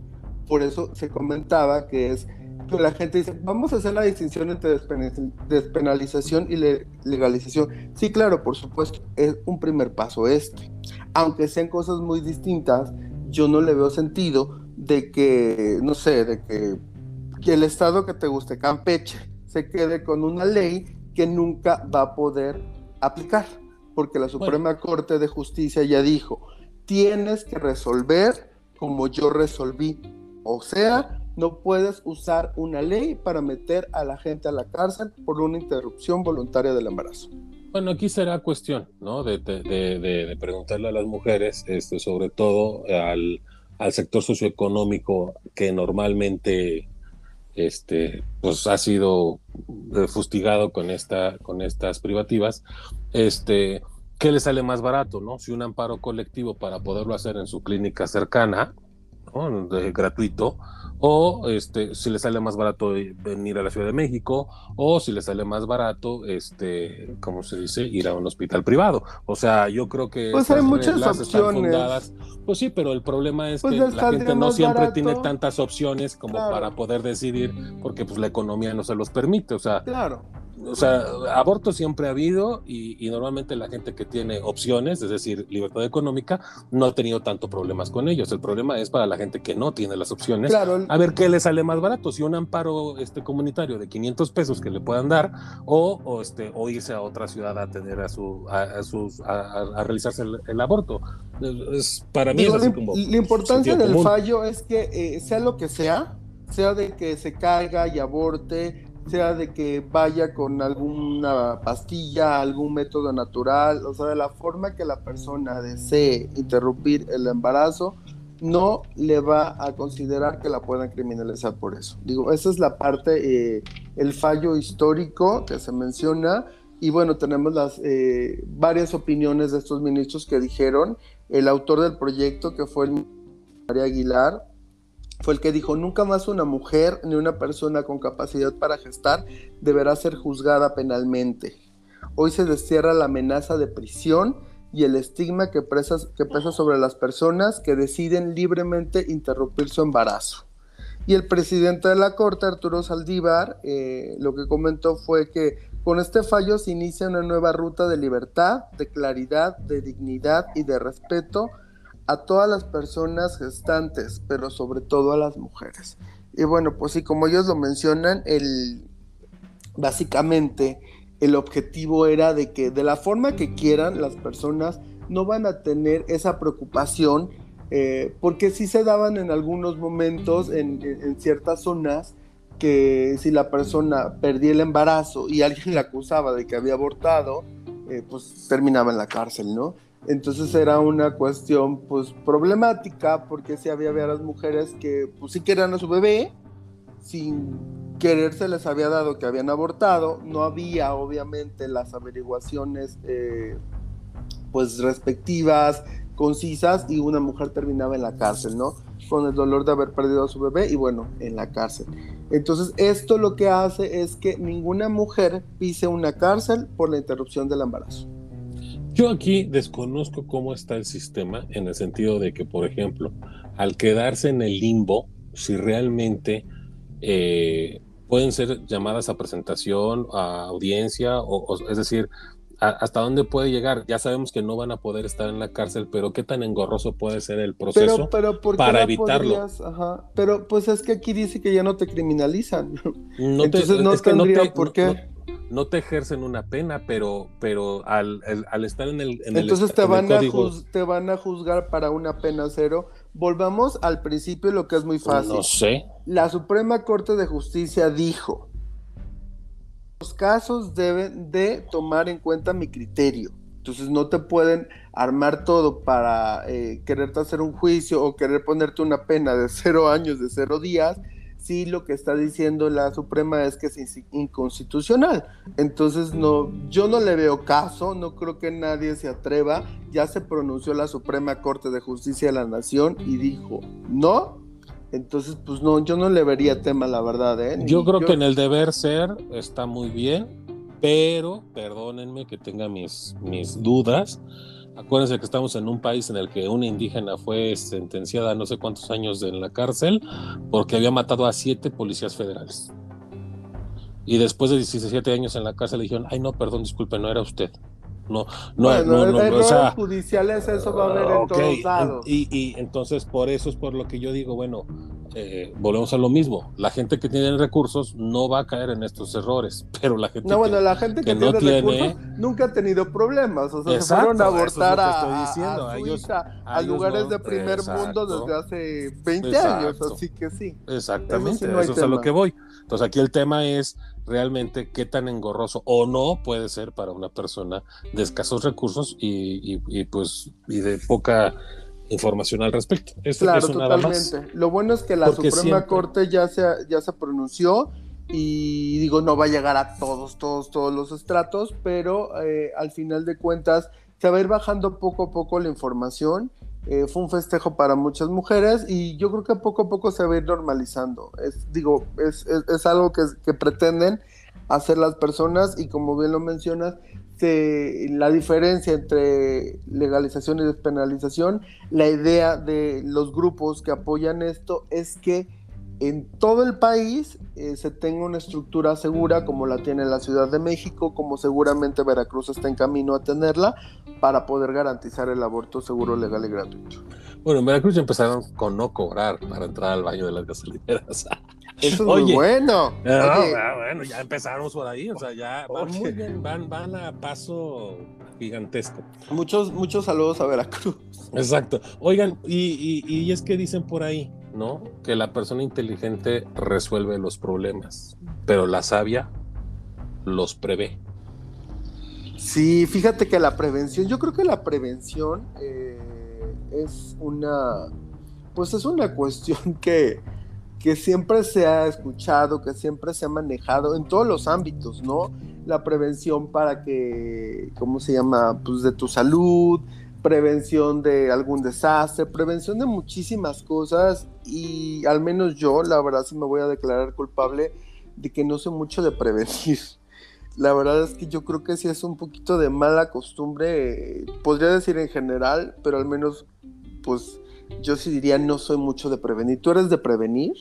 [0.48, 2.28] Por eso se comentaba que es
[2.70, 4.80] que la gente dice, vamos a hacer la distinción entre
[5.48, 6.58] despenalización y
[7.04, 7.70] legalización.
[7.96, 10.72] Sí, claro, por supuesto, es un primer paso este.
[11.14, 12.94] Aunque sean cosas muy distintas,
[13.30, 16.78] yo no le veo sentido de que, no sé, de que,
[17.42, 19.18] que el Estado que te guste, Campeche,
[19.48, 22.62] se quede con una ley que nunca va a poder
[23.02, 23.46] aplicar,
[24.00, 26.48] porque la Suprema Corte de Justicia ya dijo,
[26.86, 30.00] tienes que resolver como yo resolví.
[30.46, 35.12] O sea, no puedes usar una ley para meter a la gente a la cárcel
[35.26, 37.30] por una interrupción voluntaria del embarazo.
[37.74, 39.26] Bueno, aquí será cuestión, ¿no?
[39.26, 39.38] De,
[40.40, 43.42] preguntarle a las mujeres, este, sobre todo al,
[43.92, 46.88] sector socioeconómico que normalmente
[47.66, 49.40] este, pues ha sido
[50.08, 52.64] fustigado con, esta, con estas privativas,
[53.14, 53.82] este,
[54.18, 55.40] ¿qué le sale más barato, no?
[55.40, 58.74] Si un amparo colectivo para poderlo hacer en su clínica cercana,
[59.94, 60.58] gratuito,
[61.00, 62.92] o este, si le sale más barato
[63.24, 67.62] venir a la Ciudad de México, o si le sale más barato, este, ¿cómo se
[67.62, 67.84] dice?
[67.84, 69.04] Ir a un hospital privado.
[69.26, 72.14] O sea, yo creo que pues hay muchas opciones.
[72.46, 76.18] Pues sí, pero el problema es pues que la gente no siempre tiene tantas opciones
[76.18, 79.56] como para poder decidir, porque pues la economía no se los permite.
[79.56, 80.24] O sea, claro
[80.66, 85.48] o sea, aborto siempre ha habido y, normalmente la gente que tiene opciones, es decir,
[85.50, 86.42] libertad económica,
[86.72, 88.32] no ha tenido tanto problemas con ellos.
[88.32, 90.54] El problema es para la gente que no tiene las opciones.
[90.54, 94.62] A ver qué le sale más barato, si un amparo este, comunitario de 500 pesos
[94.62, 95.32] que le puedan dar
[95.66, 100.24] o, este, o irse a otra ciudad a tener a, su, a, sus, a, realizarse
[100.48, 101.02] el, aborto.
[101.74, 105.70] Es, para mí es como La importancia del fallo es que eh, sea lo que
[105.70, 106.18] sea,
[106.52, 112.74] sea de que se caiga y aborte, sea de que vaya con alguna pastilla, algún
[112.74, 117.96] método natural, o sea, de la forma que la persona desee interrumpir el embarazo,
[118.42, 121.98] no le va a considerar que la puedan criminalizar por eso.
[122.06, 123.64] Digo, esa es la parte, eh,
[123.96, 126.46] el fallo histórico que se menciona,
[126.80, 131.98] y bueno, tenemos las eh, varias opiniones de estos ministros que dijeron, el autor del
[131.98, 133.06] proyecto, que fue el
[133.68, 134.49] María Aguilar,
[135.22, 139.26] fue el que dijo, nunca más una mujer ni una persona con capacidad para gestar
[139.62, 141.58] deberá ser juzgada penalmente.
[142.16, 144.38] Hoy se destierra la amenaza de prisión
[144.72, 150.46] y el estigma que, que pesa sobre las personas que deciden libremente interrumpir su embarazo.
[151.06, 156.00] Y el presidente de la Corte, Arturo Saldívar, eh, lo que comentó fue que con
[156.00, 160.78] este fallo se inicia una nueva ruta de libertad, de claridad, de dignidad y de
[160.78, 161.50] respeto
[162.10, 166.00] a todas las personas gestantes, pero sobre todo a las mujeres.
[166.34, 168.84] Y bueno, pues sí, como ellos lo mencionan, el,
[169.78, 170.80] básicamente
[171.20, 175.62] el objetivo era de que de la forma que quieran las personas no van a
[175.62, 177.30] tener esa preocupación,
[177.70, 182.16] eh, porque sí se daban en algunos momentos en, ciertas zonas
[182.58, 187.44] que si la persona perdía el embarazo y alguien la acusaba de que había abortado,
[187.88, 189.76] eh, pues terminaba en la cárcel, ¿no?
[190.08, 195.74] Entonces era una cuestión pues problemática porque si había las mujeres que pues sí querían
[195.74, 196.32] a su bebé,
[197.02, 203.58] sin querer se les había dado que habían abortado, no había obviamente las averiguaciones eh,
[204.52, 205.84] pues respectivas,
[206.16, 208.76] concisas y una mujer terminaba en la cárcel, ¿no?
[209.10, 211.88] Con el dolor de haber perdido a su bebé y bueno, en la cárcel.
[212.32, 217.50] Entonces esto lo que hace es que ninguna mujer pise una cárcel por la interrupción
[217.50, 218.08] del embarazo.
[219.00, 223.14] Yo aquí desconozco cómo está el sistema en el sentido de que, por ejemplo,
[223.56, 226.46] al quedarse en el limbo, si realmente
[227.00, 232.10] eh, pueden ser llamadas a presentación, a audiencia, o, es decir,
[232.60, 233.86] hasta dónde puede llegar.
[233.88, 236.92] Ya sabemos que no van a poder estar en la cárcel, pero qué tan engorroso
[236.92, 239.48] puede ser el proceso para evitarlo.
[240.14, 242.76] Pero pues es que aquí dice que ya no te criminalizan.
[243.18, 245.19] No Entonces no tendría por qué no
[245.68, 248.22] te ejercen una pena, pero, pero al,
[248.64, 249.22] estar en el...
[249.26, 250.20] Entonces te, van a
[250.72, 252.90] te van a juzgar para una pena cero.
[253.14, 255.34] Volvamos al principio, lo que es muy fácil.
[255.34, 255.86] No sé.
[256.06, 258.50] La Suprema Corte de Justicia dijo,
[260.00, 263.32] los casos deben de tomar en cuenta mi criterio.
[263.58, 268.82] Entonces no te pueden armar todo para eh, quererte hacer un juicio o querer ponerte
[268.82, 270.98] una pena de cero años, de cero días
[271.40, 273.78] sí lo que está diciendo la Suprema es que es
[274.12, 275.26] inconstitucional.
[275.58, 279.64] Entonces, no, yo no le veo caso, no creo que nadie se atreva.
[279.92, 284.38] Ya se pronunció la Suprema Corte de Justicia de la Nación y dijo no.
[284.92, 287.40] Entonces, pues no, yo no le vería tema, la verdad.
[287.42, 287.60] ¿eh?
[287.66, 290.28] yo creo que en el deber ser está muy bien,
[290.82, 294.20] pero perdónenme que tenga mis, mis dudas
[294.80, 298.46] Acuérdense que estamos en un país en el que una indígena fue sentenciada a no
[298.46, 300.02] sé cuántos años en la cárcel
[300.50, 302.72] porque había matado a siete policías federales.
[304.06, 307.12] Y después de 17 años en la cárcel le dijeron, ay no, perdón, disculpe, no
[307.12, 307.52] era usted.
[308.08, 312.08] No, no, no, no, no o sea, judiciales eso va a haber en todos lados.
[312.08, 314.66] Y, y entonces por eso es por lo que yo digo, bueno,
[315.16, 316.54] eh, volvemos a lo mismo.
[316.58, 320.30] La gente que tiene recursos no va a caer en estos errores, pero la gente
[320.30, 323.54] no, bueno, la gente que, no tiene, recursos nunca ha tenido problemas.
[323.54, 329.82] O sea, se fueron a abortar a, lugares de primer mundo desde hace 20 años,
[329.82, 330.58] así que sí.
[330.68, 332.34] Exactamente, eso, es a lo que voy.
[332.62, 337.10] Entonces aquí el tema es realmente qué tan engorroso o no puede ser para una
[337.10, 341.36] persona de escasos recursos y, y pues y de poca
[341.90, 342.94] información al respecto.
[343.18, 344.28] claro, totalmente.
[344.34, 347.72] Lo bueno es que la Suprema Corte ya se, ya se pronunció
[348.12, 352.72] y digo, no va a llegar a todos, todos, todos los estratos, pero eh, al
[352.72, 356.32] final de cuentas se va a ir bajando poco a poco la información.
[356.66, 360.06] Eh, fue un festejo para muchas mujeres y yo creo que poco a poco se
[360.06, 361.12] va a ir normalizando.
[361.24, 364.02] Es, digo, es, es, algo que, que, pretenden
[364.50, 366.76] hacer las personas y como bien lo mencionas,
[367.22, 374.98] la diferencia entre legalización y despenalización, la idea de los grupos que apoyan esto es
[374.98, 375.28] que
[375.80, 380.30] en todo el país eh, se tenga una estructura segura como la tiene la Ciudad
[380.30, 383.56] de México, como seguramente Veracruz está en camino a tenerla,
[384.02, 386.78] para poder garantizar el aborto seguro, legal y gratuito.
[387.24, 391.06] Bueno, en Veracruz empezaron con no cobrar para entrar al baño de las gasolineras.
[391.62, 392.74] Eso es muy bueno.
[392.86, 396.92] Ah, bueno, ya empezamos por ahí, o sea, ya van muy bien, van, van a
[396.92, 397.78] paso
[398.18, 398.82] gigantesco.
[399.12, 400.78] Muchos, muchos saludos a Veracruz.
[401.14, 401.62] Exacto.
[401.80, 404.64] Oigan, y, y, y es que dicen por ahí, ¿no?
[404.84, 409.10] Que la persona inteligente resuelve los problemas, pero la sabia
[410.06, 410.78] los prevé.
[412.18, 415.80] Sí, fíjate que la prevención, yo creo que la prevención eh,
[416.52, 417.68] es una,
[418.36, 420.02] pues es una cuestión que,
[420.60, 425.12] que siempre se ha escuchado, que siempre se ha manejado en todos los ámbitos, ¿no?
[425.46, 428.42] La prevención para que, ¿cómo se llama?
[428.44, 429.62] Pues de tu salud,
[430.02, 436.16] prevención de algún desastre, prevención de muchísimas cosas y al menos yo, la verdad, sí
[436.16, 437.54] me voy a declarar culpable
[437.96, 439.60] de que no sé mucho de prevenir.
[440.38, 444.50] La verdad es que yo creo que sí es un poquito de mala costumbre, podría
[444.50, 446.26] decir en general, pero al menos,
[446.82, 447.20] pues
[447.62, 449.42] yo sí diría no soy mucho de prevenir.
[449.42, 450.34] ¿Tú eres de prevenir?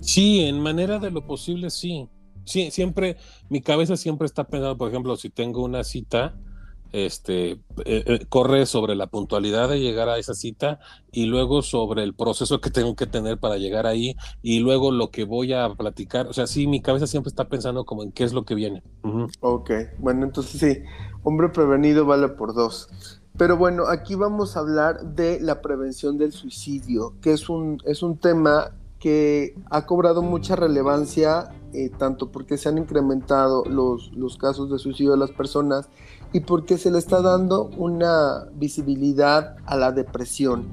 [0.00, 2.08] Sí, en manera de lo posible sí.
[2.44, 3.16] Sí, siempre,
[3.48, 6.36] mi cabeza siempre está pensando, por ejemplo, si tengo una cita,
[6.92, 10.78] este, eh, eh, corre sobre la puntualidad de llegar a esa cita
[11.10, 15.10] y luego sobre el proceso que tengo que tener para llegar ahí y luego lo
[15.10, 16.28] que voy a platicar.
[16.28, 18.82] O sea, sí, mi cabeza siempre está pensando como en qué es lo que viene.
[19.40, 20.82] Ok, bueno, entonces sí,
[21.24, 22.88] hombre prevenido vale por dos.
[23.38, 28.02] Pero bueno, aquí vamos a hablar de la prevención del suicidio, que es un, es
[28.02, 34.38] un tema que ha cobrado mucha relevancia, eh, tanto porque se han incrementado los, los
[34.38, 35.90] casos de suicidio de las personas,
[36.32, 40.64] y porque se le está dando una visibilidad a la depresión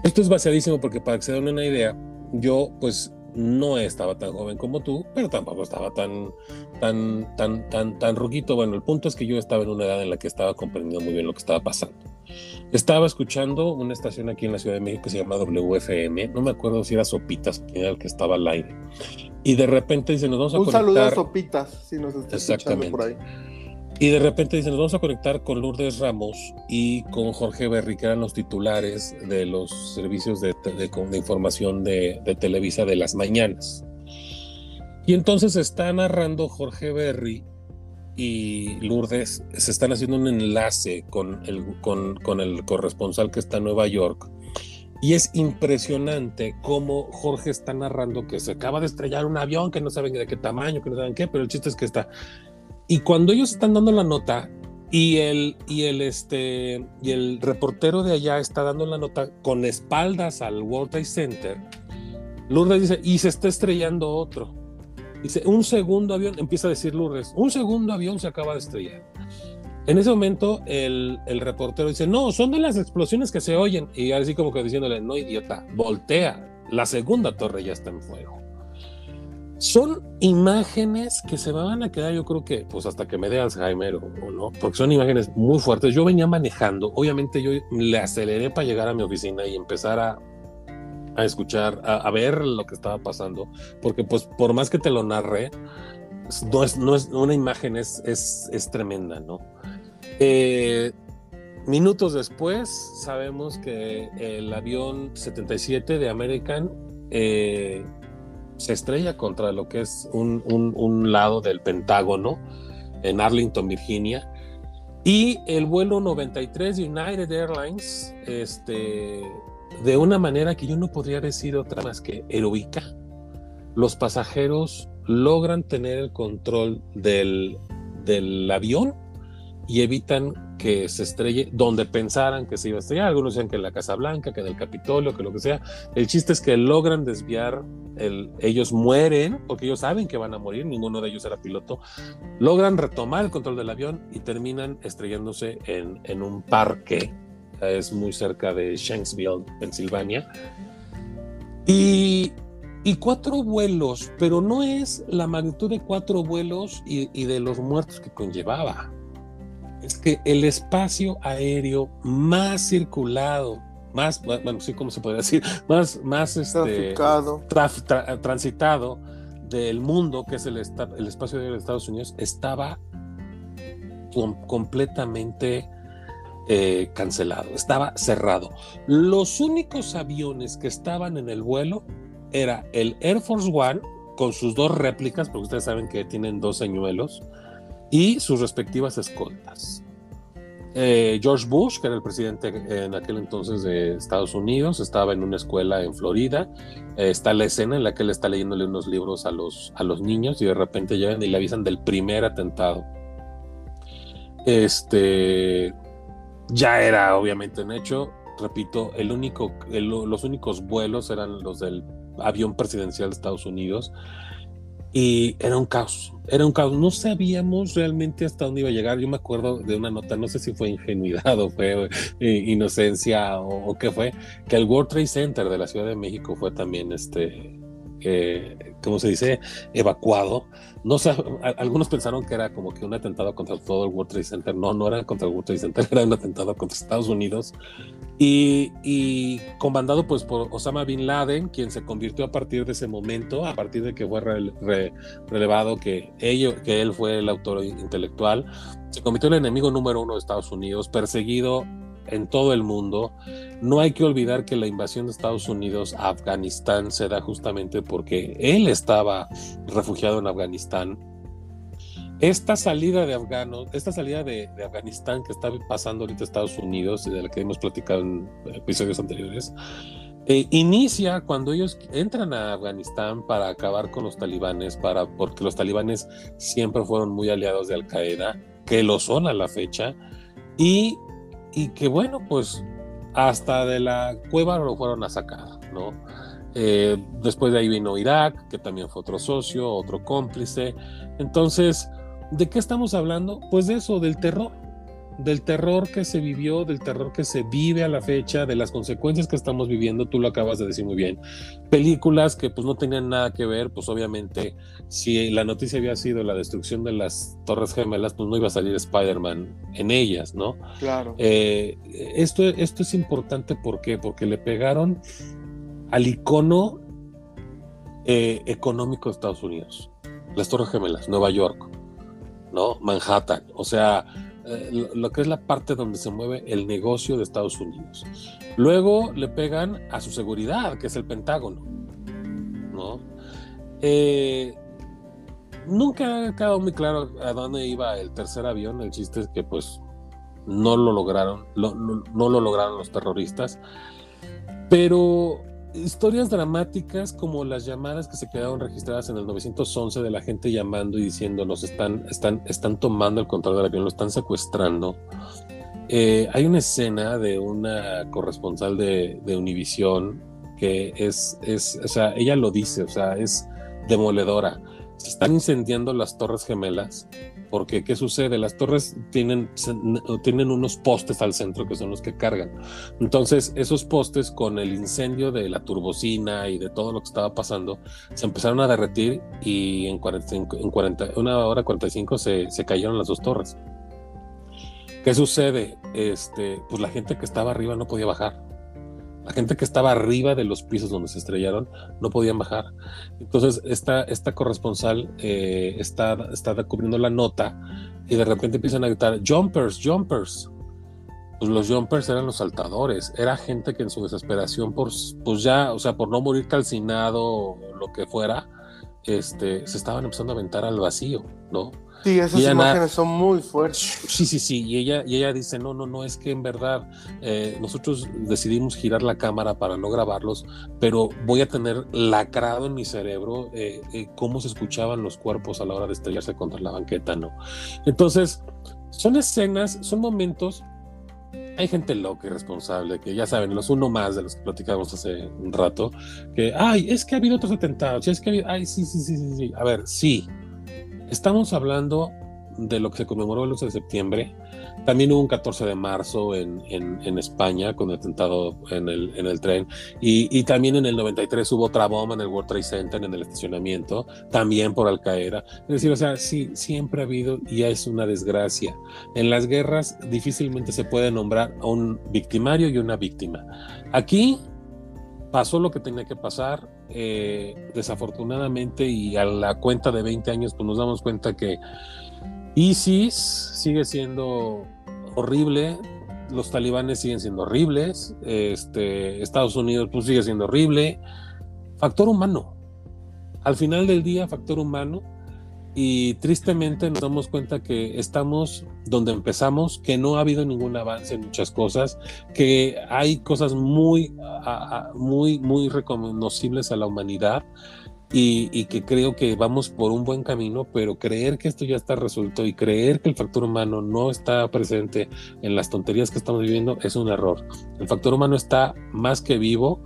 [0.03, 1.95] Esto es baseadísimo porque para que se den una idea,
[2.33, 6.31] yo pues no estaba tan joven como tú, pero tampoco estaba tan,
[6.79, 8.55] tan, tan, tan, tan ruguito.
[8.55, 11.03] Bueno, el punto es que yo estaba en una edad en la que estaba comprendiendo
[11.03, 11.95] muy bien lo que estaba pasando.
[12.71, 16.41] Estaba escuchando una estación aquí en la Ciudad de México que se llama WFM, no
[16.41, 18.75] me acuerdo si era Sopitas, quién era el que estaba al aire.
[19.43, 20.83] Y de repente dice, nos vamos a Un conectar.
[20.83, 23.15] Un saludo a Sopitas, si nos está escuchando por ahí.
[24.03, 26.35] Y de repente dice, nos vamos a conectar con Lourdes Ramos
[26.67, 32.21] y con Jorge Berry, que eran los titulares de los servicios de, de información de,
[32.37, 33.85] Televisa de las mañanas.
[35.07, 37.45] Y entonces está narrando Jorge Berry
[38.17, 43.55] y Lourdes se están haciendo un enlace con el, con, con el corresponsal que está
[43.55, 44.29] en Nueva York.
[45.01, 49.79] Y es impresionante cómo Jorge está narrando que se acaba de estrellar un avión, que
[49.79, 52.09] no saben de qué tamaño, que no saben qué, pero el chiste es que está.
[52.93, 54.51] Y cuando ellos están dando la nota
[54.91, 59.65] y el, y el, este, y el reportero de allá está dando la nota con
[59.65, 61.57] espaldas al World Trade Center,
[62.49, 64.53] Lourdes dice, y se está estrellando otro.
[65.23, 69.11] Dice, un segundo avión, empieza a decir Lourdes, un segundo avión se acaba de estrellar.
[69.87, 73.89] En ese momento el, el, reportero dice, no, son de las explosiones que se oyen.
[73.95, 78.42] Y así como que diciéndole, no, idiota, voltea, la segunda torre ya está en fuego.
[79.57, 83.39] Son imágenes que se van a quedar, yo creo que, pues hasta que me dé
[83.39, 85.93] Alzheimer o, no, porque son imágenes muy fuertes.
[85.93, 90.19] Yo venía manejando, obviamente yo le aceleré para llegar a mi oficina y empezar a
[91.15, 93.47] a escuchar, a, ver lo que estaba pasando,
[93.81, 95.51] porque pues por más que te lo narre,
[96.51, 99.39] no es, no es una imagen, es, es, es tremenda, ¿no?
[100.19, 100.91] Eh,
[101.67, 102.69] minutos después
[103.03, 106.71] sabemos que el avión 77 de American
[107.11, 107.85] eh,
[108.57, 112.39] se estrella contra lo que es un, un, un, lado del Pentágono
[113.03, 114.29] en Arlington, Virginia.
[115.03, 119.21] Y el vuelo 93 de United Airlines este,
[119.83, 122.83] de una manera que yo no podría decir otra más que heroica,
[123.75, 127.57] los pasajeros logran tener el control del,
[128.05, 128.95] del avión
[129.67, 133.07] y evitan que se estrelle donde pensaran que se iba a estrellar.
[133.07, 135.61] Algunos decían que en la Casa Blanca, que en el Capitolio, que lo que sea.
[135.93, 137.63] El chiste es que logran desviar,
[137.97, 141.81] el, ellos mueren porque ellos saben que van a morir, ninguno de ellos era piloto.
[142.39, 147.13] Logran retomar el control del avión y terminan estrellándose en, en un parque
[147.69, 150.29] es muy cerca de Shanksville, Pensilvania.
[151.65, 152.31] Y,
[152.99, 158.09] cuatro vuelos, pero no es la magnitud de cuatro vuelos y, de los muertos que
[158.09, 158.91] conllevaba.
[159.83, 163.61] Es que el espacio aéreo más circulado,
[163.93, 165.43] más, bueno, sí, ¿cómo se podría decir?
[165.67, 166.95] Más, más este,
[168.21, 168.97] transitado
[169.49, 172.79] del mundo, que es el, el espacio aéreo de Estados Unidos, estaba
[174.47, 175.69] completamente
[176.47, 178.49] eh, cancelado, estaba cerrado.
[178.87, 181.83] Los únicos aviones que estaban en el vuelo
[182.31, 183.79] era el Air Force One
[184.17, 187.23] con sus dos réplicas, porque ustedes saben que tienen dos señuelos,
[187.93, 189.83] y sus respectivas escoltas.
[190.73, 195.21] Eh, George Bush, que era el presidente en aquel entonces de Estados Unidos, estaba en
[195.21, 196.49] una escuela en Florida.
[196.97, 199.83] Eh, está la escena en la que él está leyéndole unos libros a los, a
[199.83, 202.83] los niños y de repente llegan y le avisan del primer atentado.
[204.47, 205.71] Este
[206.49, 208.09] ya era obviamente un hecho.
[208.39, 211.83] Repito, el único, los únicos vuelos eran los del
[212.17, 213.93] avión presidencial de Estados Unidos
[214.93, 216.73] y era un caos, era un caos.
[216.73, 218.99] No sabíamos realmente hasta dónde iba a llegar.
[218.99, 221.89] Yo me acuerdo de una nota, no sé si fue ingenuidad o fue
[222.19, 224.13] eh, inocencia o, qué fue,
[224.47, 227.59] que el World Trade Center de la Ciudad de México fue también, este,
[228.05, 229.39] eh, ¿cómo se dice?,
[229.73, 230.45] evacuado.
[230.83, 230.97] No
[231.57, 234.53] algunos pensaron que era como que un atentado contra todo el World Trade Center.
[234.55, 237.53] No, no era contra el World Trade Center, era un atentado contra Estados Unidos
[238.19, 243.45] y, comandado pues por Osama Bin Laden, quien se convirtió a partir de ese momento,
[243.45, 244.21] a partir de que fue
[245.27, 248.45] relevado que, que él fue el autor intelectual,
[248.91, 251.65] se convirtió en el enemigo número uno de Estados Unidos, perseguido
[252.07, 253.11] en todo el mundo.
[253.61, 257.81] No hay que olvidar que la invasión de Estados Unidos a Afganistán se da justamente
[257.81, 259.29] porque él estaba
[259.67, 260.97] refugiado en Afganistán
[262.19, 267.09] esta salida de afganos, esta salida de, Afganistán que está pasando ahorita Estados Unidos y
[267.09, 269.53] de la que hemos platicado en episodios anteriores,
[270.25, 275.55] eh, inicia cuando ellos entran a Afganistán para acabar con los talibanes, para, porque los
[275.55, 279.93] talibanes siempre fueron muy aliados de Al Qaeda, que lo son a la fecha,
[280.57, 280.95] y,
[281.53, 282.63] y que bueno, pues
[283.13, 285.93] hasta de la cueva lo fueron a sacar, ¿no?
[286.55, 290.75] Eh, después de ahí vino Irak, que también fue otro socio, otro cómplice.
[291.17, 291.89] Entonces,
[292.33, 293.39] ¿De qué estamos hablando?
[293.51, 294.51] Pues de eso, del terror,
[295.17, 298.71] del terror que se vivió, del terror que se vive a la fecha, de las
[298.71, 301.19] consecuencias que estamos viviendo, tú lo acabas de decir muy bien.
[301.69, 304.55] Películas que pues no tenían nada que ver, pues obviamente
[304.87, 308.51] si la noticia había sido la destrucción de las Torres Gemelas, pues no iba a
[308.51, 310.57] salir Spider-Man en ellas, ¿no?
[310.79, 311.15] Claro.
[311.17, 311.77] Eh,
[312.15, 313.97] esto, esto es importante, ¿por qué?
[313.97, 315.01] Porque le pegaron
[315.91, 316.79] al icono
[318.05, 319.91] eh, económico de Estados Unidos,
[320.35, 321.73] las Torres Gemelas, Nueva York
[322.53, 322.77] ¿no?
[322.79, 324.05] Manhattan, o sea,
[324.45, 328.05] eh, lo, que es la parte donde se mueve el negocio de Estados Unidos.
[328.57, 331.61] Luego le pegan a su seguridad, que es el Pentágono,
[332.73, 332.99] ¿no?
[333.81, 334.53] Eh,
[335.67, 339.43] nunca ha quedado muy claro a dónde iba el tercer avión, el chiste es que
[339.43, 339.79] pues
[340.45, 343.59] no lo lograron, no lo lograron los terroristas,
[344.69, 345.41] pero
[345.73, 350.51] historias dramáticas como las llamadas que se quedaron registradas en el 911 de la gente
[350.51, 354.95] llamando y diciendo nos están, están, están tomando el control del avión, lo están secuestrando.
[355.89, 360.21] Eh, hay una escena de una corresponsal de, de Univisión
[360.57, 363.47] que es, es, o sea, ella lo dice, o sea, es
[363.87, 364.61] demoledora.
[364.97, 367.09] Se están incendiando las torres gemelas
[367.53, 368.39] porque ¿qué sucede?
[368.39, 369.47] Las torres tienen,
[370.23, 372.49] tienen unos postes al centro que son los que cargan.
[372.99, 377.35] Entonces, esos postes con el incendio de la turbocina y de todo lo que estaba
[377.35, 377.77] pasando,
[378.15, 382.97] se empezaron a derretir y en, 45, en 40, una hora 45 se, se cayeron
[382.97, 383.55] las dos torres.
[385.03, 385.77] ¿Qué sucede?
[385.93, 388.52] Este, pues la gente que estaba arriba no podía bajar
[389.25, 391.69] la gente que estaba arriba de los pisos donde se estrellaron
[392.01, 392.65] no podían bajar.
[393.19, 397.59] Entonces, esta, esta corresponsal eh, está, está cubriendo la nota
[398.07, 400.49] y de repente empiezan a gritar, jumpers, jumpers.
[401.39, 404.89] Pues los jumpers eran los saltadores, era gente que en su desesperación por,
[405.25, 408.47] pues ya, o sea, por no morir calcinado lo que fuera,
[409.03, 411.71] este, se estaban empezando a aventar al vacío, ¿no?
[412.03, 413.99] Sí, esas imágenes son muy fuertes.
[414.07, 414.63] Sí, sí, sí.
[414.63, 416.89] Y ella, y ella dice, no, no, no, es que en verdad
[417.21, 420.45] eh, nosotros decidimos girar la cámara para no grabarlos,
[420.79, 425.61] pero voy a tener lacrado en mi cerebro eh, eh, cómo se escuchaban los cuerpos
[425.61, 427.31] a la hora de estrellarse contra la banqueta, ¿no?
[427.85, 428.43] Entonces,
[428.91, 430.63] son escenas, son momentos
[431.57, 434.93] hay gente loca y responsable, que ya saben, los uno más de los que platicamos
[434.93, 435.91] hace un rato,
[436.35, 438.99] que, ay, es que ha habido otros atentados, es que ha habido, ay, sí, sí,
[438.99, 439.53] sí, sí, sí.
[439.55, 440.27] A ver, sí,
[441.09, 442.11] Estamos hablando
[442.57, 444.35] de lo que se conmemoró el 11 de septiembre.
[444.85, 449.27] También hubo un 14 de marzo en, en, España con el atentado en el, en
[449.27, 449.67] el tren.
[450.01, 453.13] Y, y, también en el 93 hubo otra bomba en el World Trade Center, en
[453.13, 455.43] el estacionamiento, también por Al Qaeda.
[455.61, 458.75] Es decir, o sea, sí, siempre ha habido y es una desgracia.
[459.15, 463.45] En las guerras difícilmente se puede nombrar a un victimario y una víctima.
[463.91, 464.39] Aquí
[465.31, 466.69] pasó lo que tenía que pasar.
[466.89, 471.57] Eh, desafortunadamente, y a la cuenta de 20 años, pues nos damos cuenta que
[472.55, 474.67] ISIS sigue siendo
[475.15, 475.77] horrible,
[476.29, 480.99] los talibanes siguen siendo horribles, este, Estados Unidos pues sigue siendo horrible.
[481.77, 482.55] Factor humano.
[483.43, 485.01] Al final del día, factor humano.
[485.75, 491.15] Y tristemente nos damos cuenta que estamos donde empezamos, que no ha habido ningún avance
[491.15, 491.97] en muchas cosas,
[492.33, 494.13] que hay cosas muy,
[494.93, 497.43] muy, muy reconocibles a la humanidad
[498.15, 501.95] y, que creo que vamos por un buen camino, pero creer que esto ya está
[501.95, 505.09] resuelto y creer que el factor humano no está presente
[505.41, 507.43] en las tonterías que estamos viviendo es un error.
[507.79, 509.81] El factor humano está más que vivo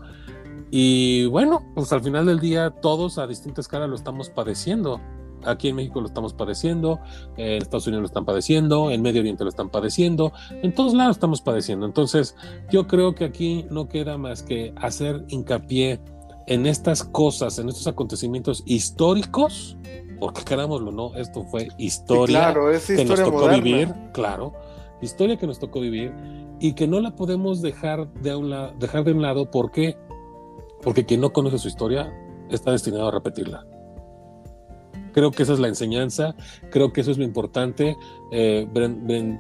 [0.69, 4.99] y bueno, pues al final del día todos a distinta escala lo estamos padeciendo.
[5.47, 6.99] Aquí en México lo estamos padeciendo,
[7.37, 11.15] en Estados Unidos lo están padeciendo, en Medio Oriente lo están padeciendo, en todos lados
[11.15, 11.85] estamos padeciendo.
[11.85, 12.35] Entonces,
[12.69, 16.01] yo creo que aquí no queda más que hacer hincapié
[16.47, 19.77] en estas cosas, en estos acontecimientos históricos,
[20.19, 24.53] porque querámoslo no, esto fue historia claro, es que nos tocó vivir, claro,
[25.01, 26.13] historia que nos tocó vivir
[26.59, 29.97] y que no la podemos dejar de un, dejar de un lado, ¿por qué?
[30.81, 32.11] Porque quien no conoce su historia
[32.49, 33.65] está destinado a repetirla.
[35.17, 36.35] Creo que esa es la enseñanza,
[36.69, 37.97] creo que eso es lo importante,
[38.31, 38.67] eh,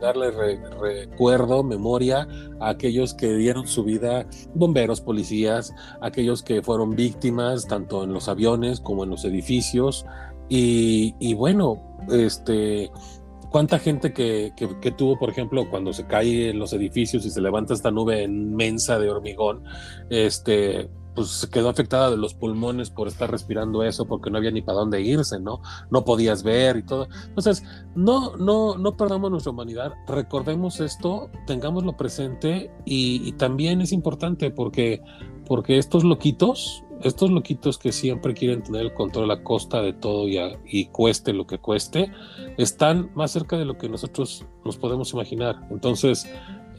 [0.01, 2.27] darle recuerdo, memoria
[2.59, 4.25] a aquellos que dieron su vida,
[4.55, 10.03] bomberos, policías, aquellos que fueron víctimas tanto en los aviones como en los edificios.
[10.49, 12.89] Y, bueno, este,
[13.51, 17.39] cuánta gente que, que, tuvo, por ejemplo, cuando se cae en los edificios y se
[17.39, 19.63] levanta esta nube inmensa de hormigón,
[20.09, 24.51] este, pues se quedó afectada de los pulmones por estar respirando eso, porque no había
[24.51, 25.61] ni para dónde irse, ¿no?
[25.89, 27.07] No podías ver y todo.
[27.25, 27.63] Entonces,
[27.95, 35.01] no, no, no perdamos nuestra humanidad, recordemos esto, tengámoslo presente y, también es importante porque,
[35.47, 40.27] porque estos loquitos, estos loquitos que siempre quieren tener el control a costa de todo
[40.27, 40.37] y,
[40.67, 42.11] y, cueste lo que cueste,
[42.57, 45.67] están más cerca de lo que nosotros nos podemos imaginar.
[45.71, 46.27] Entonces,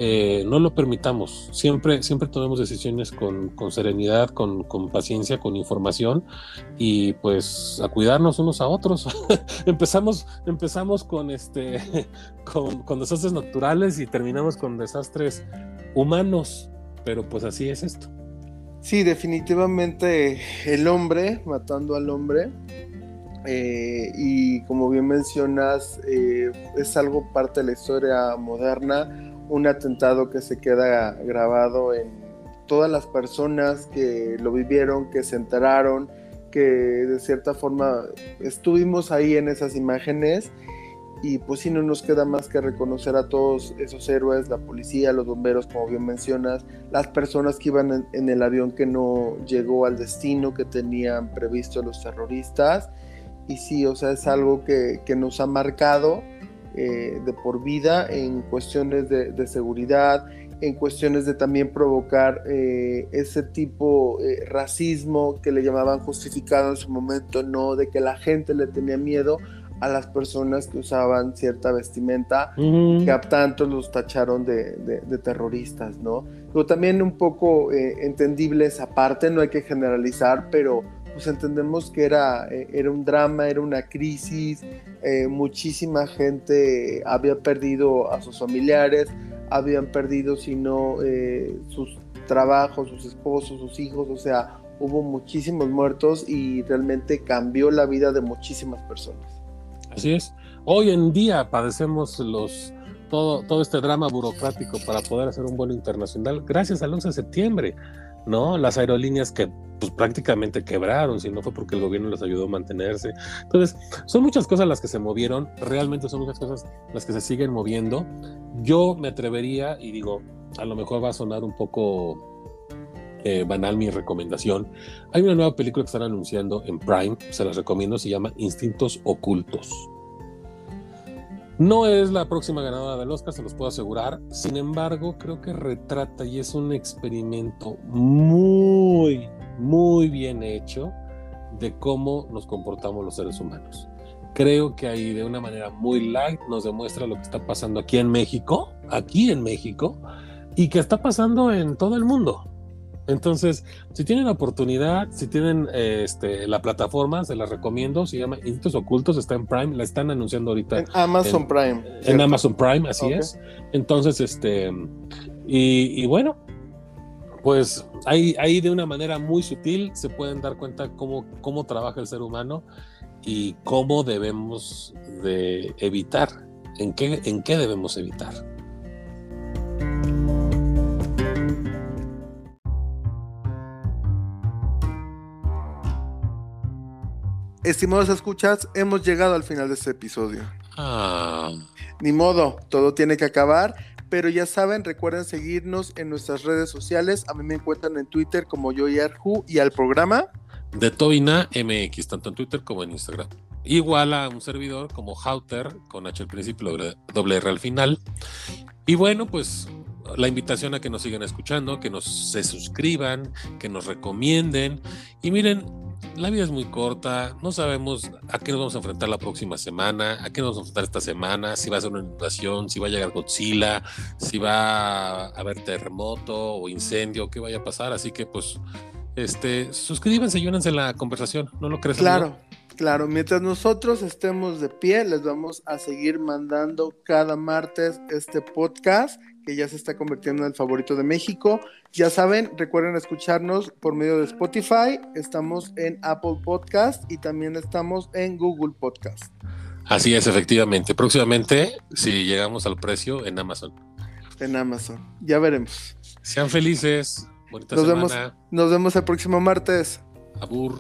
[0.01, 1.49] eh, no lo permitamos.
[1.53, 6.25] Siempre, siempre tomemos decisiones con, serenidad, con, paciencia, con información
[6.77, 9.09] y pues a cuidarnos unos a otros.
[9.67, 11.81] empezamos, empezamos con este,
[12.87, 15.45] con, desastres naturales y terminamos con desastres
[15.97, 16.71] humanos,
[17.05, 18.09] pero pues así es esto.
[18.81, 22.53] Sí, definitivamente el hombre matando al hombre.
[23.47, 30.31] Eh, y como bien mencionas, eh, es algo parte de la historia moderna un atentado
[30.31, 32.11] que se queda grabado en
[32.67, 36.09] todas las personas que lo vivieron, que se enteraron,
[36.51, 38.05] que de cierta forma
[38.41, 40.53] estuvimos ahí en esas imágenes
[41.23, 45.13] y pues sí no nos queda más que reconocer a todos esos héroes, la policía,
[45.13, 49.85] los bomberos, como bien mencionas, las personas que iban en, el avión que no llegó
[49.87, 52.91] al destino que tenían previsto los terroristas.
[53.49, 56.23] Y sí, o sea, es algo que, que nos ha marcado
[56.81, 60.27] eh, de por vida en cuestiones de, seguridad,
[60.61, 66.71] en cuestiones de también provocar eh, ese tipo de eh, racismo que le llamaban justificado
[66.71, 69.39] en su momento, no de que la gente le tenía miedo
[69.81, 75.97] a las personas que usaban cierta vestimenta, que a tantos los tacharon de, de, terroristas,
[75.99, 76.27] ¿no?
[76.53, 80.83] Pero también un poco entendible esa parte, no hay que generalizar, pero
[81.19, 84.63] pues entendemos que era, eh, era un drama, era una crisis,
[85.03, 89.09] eh, muchísima gente había perdido a sus familiares,
[89.51, 91.99] habían perdido, si no, eh, sus
[92.29, 98.13] trabajos, sus esposos, sus hijos, o sea, hubo muchísimos muertos y realmente cambió la vida
[98.13, 99.29] de muchísimas personas.
[99.91, 100.33] Así es.
[100.67, 102.73] Hoy en día padecemos los
[103.11, 107.13] todo, todo este drama burocrático para poder hacer un vuelo internacional gracias al 11 de
[107.13, 107.75] septiembre.
[108.29, 108.59] ¿No?
[108.59, 109.51] Las aerolíneas que
[109.81, 113.13] pues, prácticamente quebraron, si no fue porque el gobierno les ayudó a mantenerse.
[113.43, 113.77] Entonces,
[114.07, 117.51] son muchas cosas las que se movieron, realmente son muchas cosas las que se siguen
[117.51, 118.07] moviendo.
[118.63, 120.23] Yo me atrevería, y digo,
[120.59, 122.17] a lo mejor va a sonar un poco
[123.25, 124.69] eh, banal mi recomendación.
[125.13, 129.01] Hay una nueva película que están anunciando en Prime, se las recomiendo, se llama Instintos
[129.05, 129.73] Ocultos.
[131.59, 134.21] No es la próxima ganadora del Oscar, se los puedo asegurar.
[134.31, 139.29] Sin embargo, creo que retrata y es un experimento muy,
[139.59, 140.93] muy bien hecho
[141.59, 143.89] de cómo nos comportamos los seres humanos.
[144.35, 147.99] Creo que ahí de una manera muy light nos demuestra lo que está pasando aquí
[147.99, 149.97] en México, aquí en México,
[150.55, 152.45] y que está pasando en todo el mundo.
[153.09, 158.07] Entonces, si tienen la oportunidad, si tienen este, la plataforma, se la recomiendo.
[158.07, 160.81] Se llama Instintos Ocultos, está en Prime, la están anunciando ahorita.
[160.81, 161.83] En Amazon Prime.
[162.03, 163.41] En Amazon Prime, así es.
[163.73, 164.71] Entonces, este,
[165.47, 166.37] y, bueno,
[167.43, 172.01] pues ahí, ahí de una manera muy sutil se pueden dar cuenta cómo, cómo trabaja
[172.01, 172.63] el ser humano
[173.23, 176.29] y cómo debemos de evitar,
[176.79, 178.58] en qué, en qué debemos evitar.
[187.69, 190.41] Estimados escuchas, hemos llegado al final de este episodio.
[190.79, 191.53] Ah,
[192.01, 193.75] Ni modo, todo tiene que acabar,
[194.09, 197.25] pero ya saben, recuerden seguirnos en nuestras redes sociales.
[197.29, 200.29] A mí me encuentran en Twitter como yo y Arju y al programa.
[200.73, 203.29] de Toina MX, tanto en Twitter como en Instagram.
[203.65, 206.75] Igual a un servidor como Hauter, con H al principio,
[207.13, 207.99] doble R al final.
[208.87, 209.69] Y bueno, pues
[210.17, 214.81] la invitación a que nos sigan escuchando, que nos se suscriban, que nos recomienden.
[215.21, 215.67] Y miren,
[216.17, 219.57] la vida es muy corta, no sabemos a qué nos vamos a enfrentar la próxima
[219.59, 222.69] semana, a qué nos vamos a enfrentar esta semana, si va a ser una inundación,
[222.69, 223.83] si va a llegar Godzilla,
[224.19, 227.93] si va a haber terremoto o incendio, qué vaya a pasar.
[227.93, 228.59] Así que pues
[229.17, 231.99] este, suscríbanse y únanse a la conversación, ¿no lo crees?
[231.99, 232.37] Claro,
[232.77, 233.09] claro.
[233.09, 239.57] Mientras nosotros estemos de pie, les vamos a seguir mandando cada martes este podcast que
[239.57, 241.59] ya se está convirtiendo en el favorito de México.
[241.91, 245.01] Ya saben, recuerden escucharnos por medio de Spotify.
[245.15, 249.33] Estamos en Apple Podcast y también estamos en Google Podcast.
[249.87, 250.95] Así es, efectivamente.
[250.95, 253.73] Próximamente, si llegamos al precio en Amazon.
[254.39, 255.03] En Amazon.
[255.23, 255.97] Ya veremos.
[256.21, 257.27] Sean felices.
[257.51, 258.13] Bonita Nos vemos,
[258.51, 260.03] nos vemos el próximo martes.
[260.43, 260.79] Abur.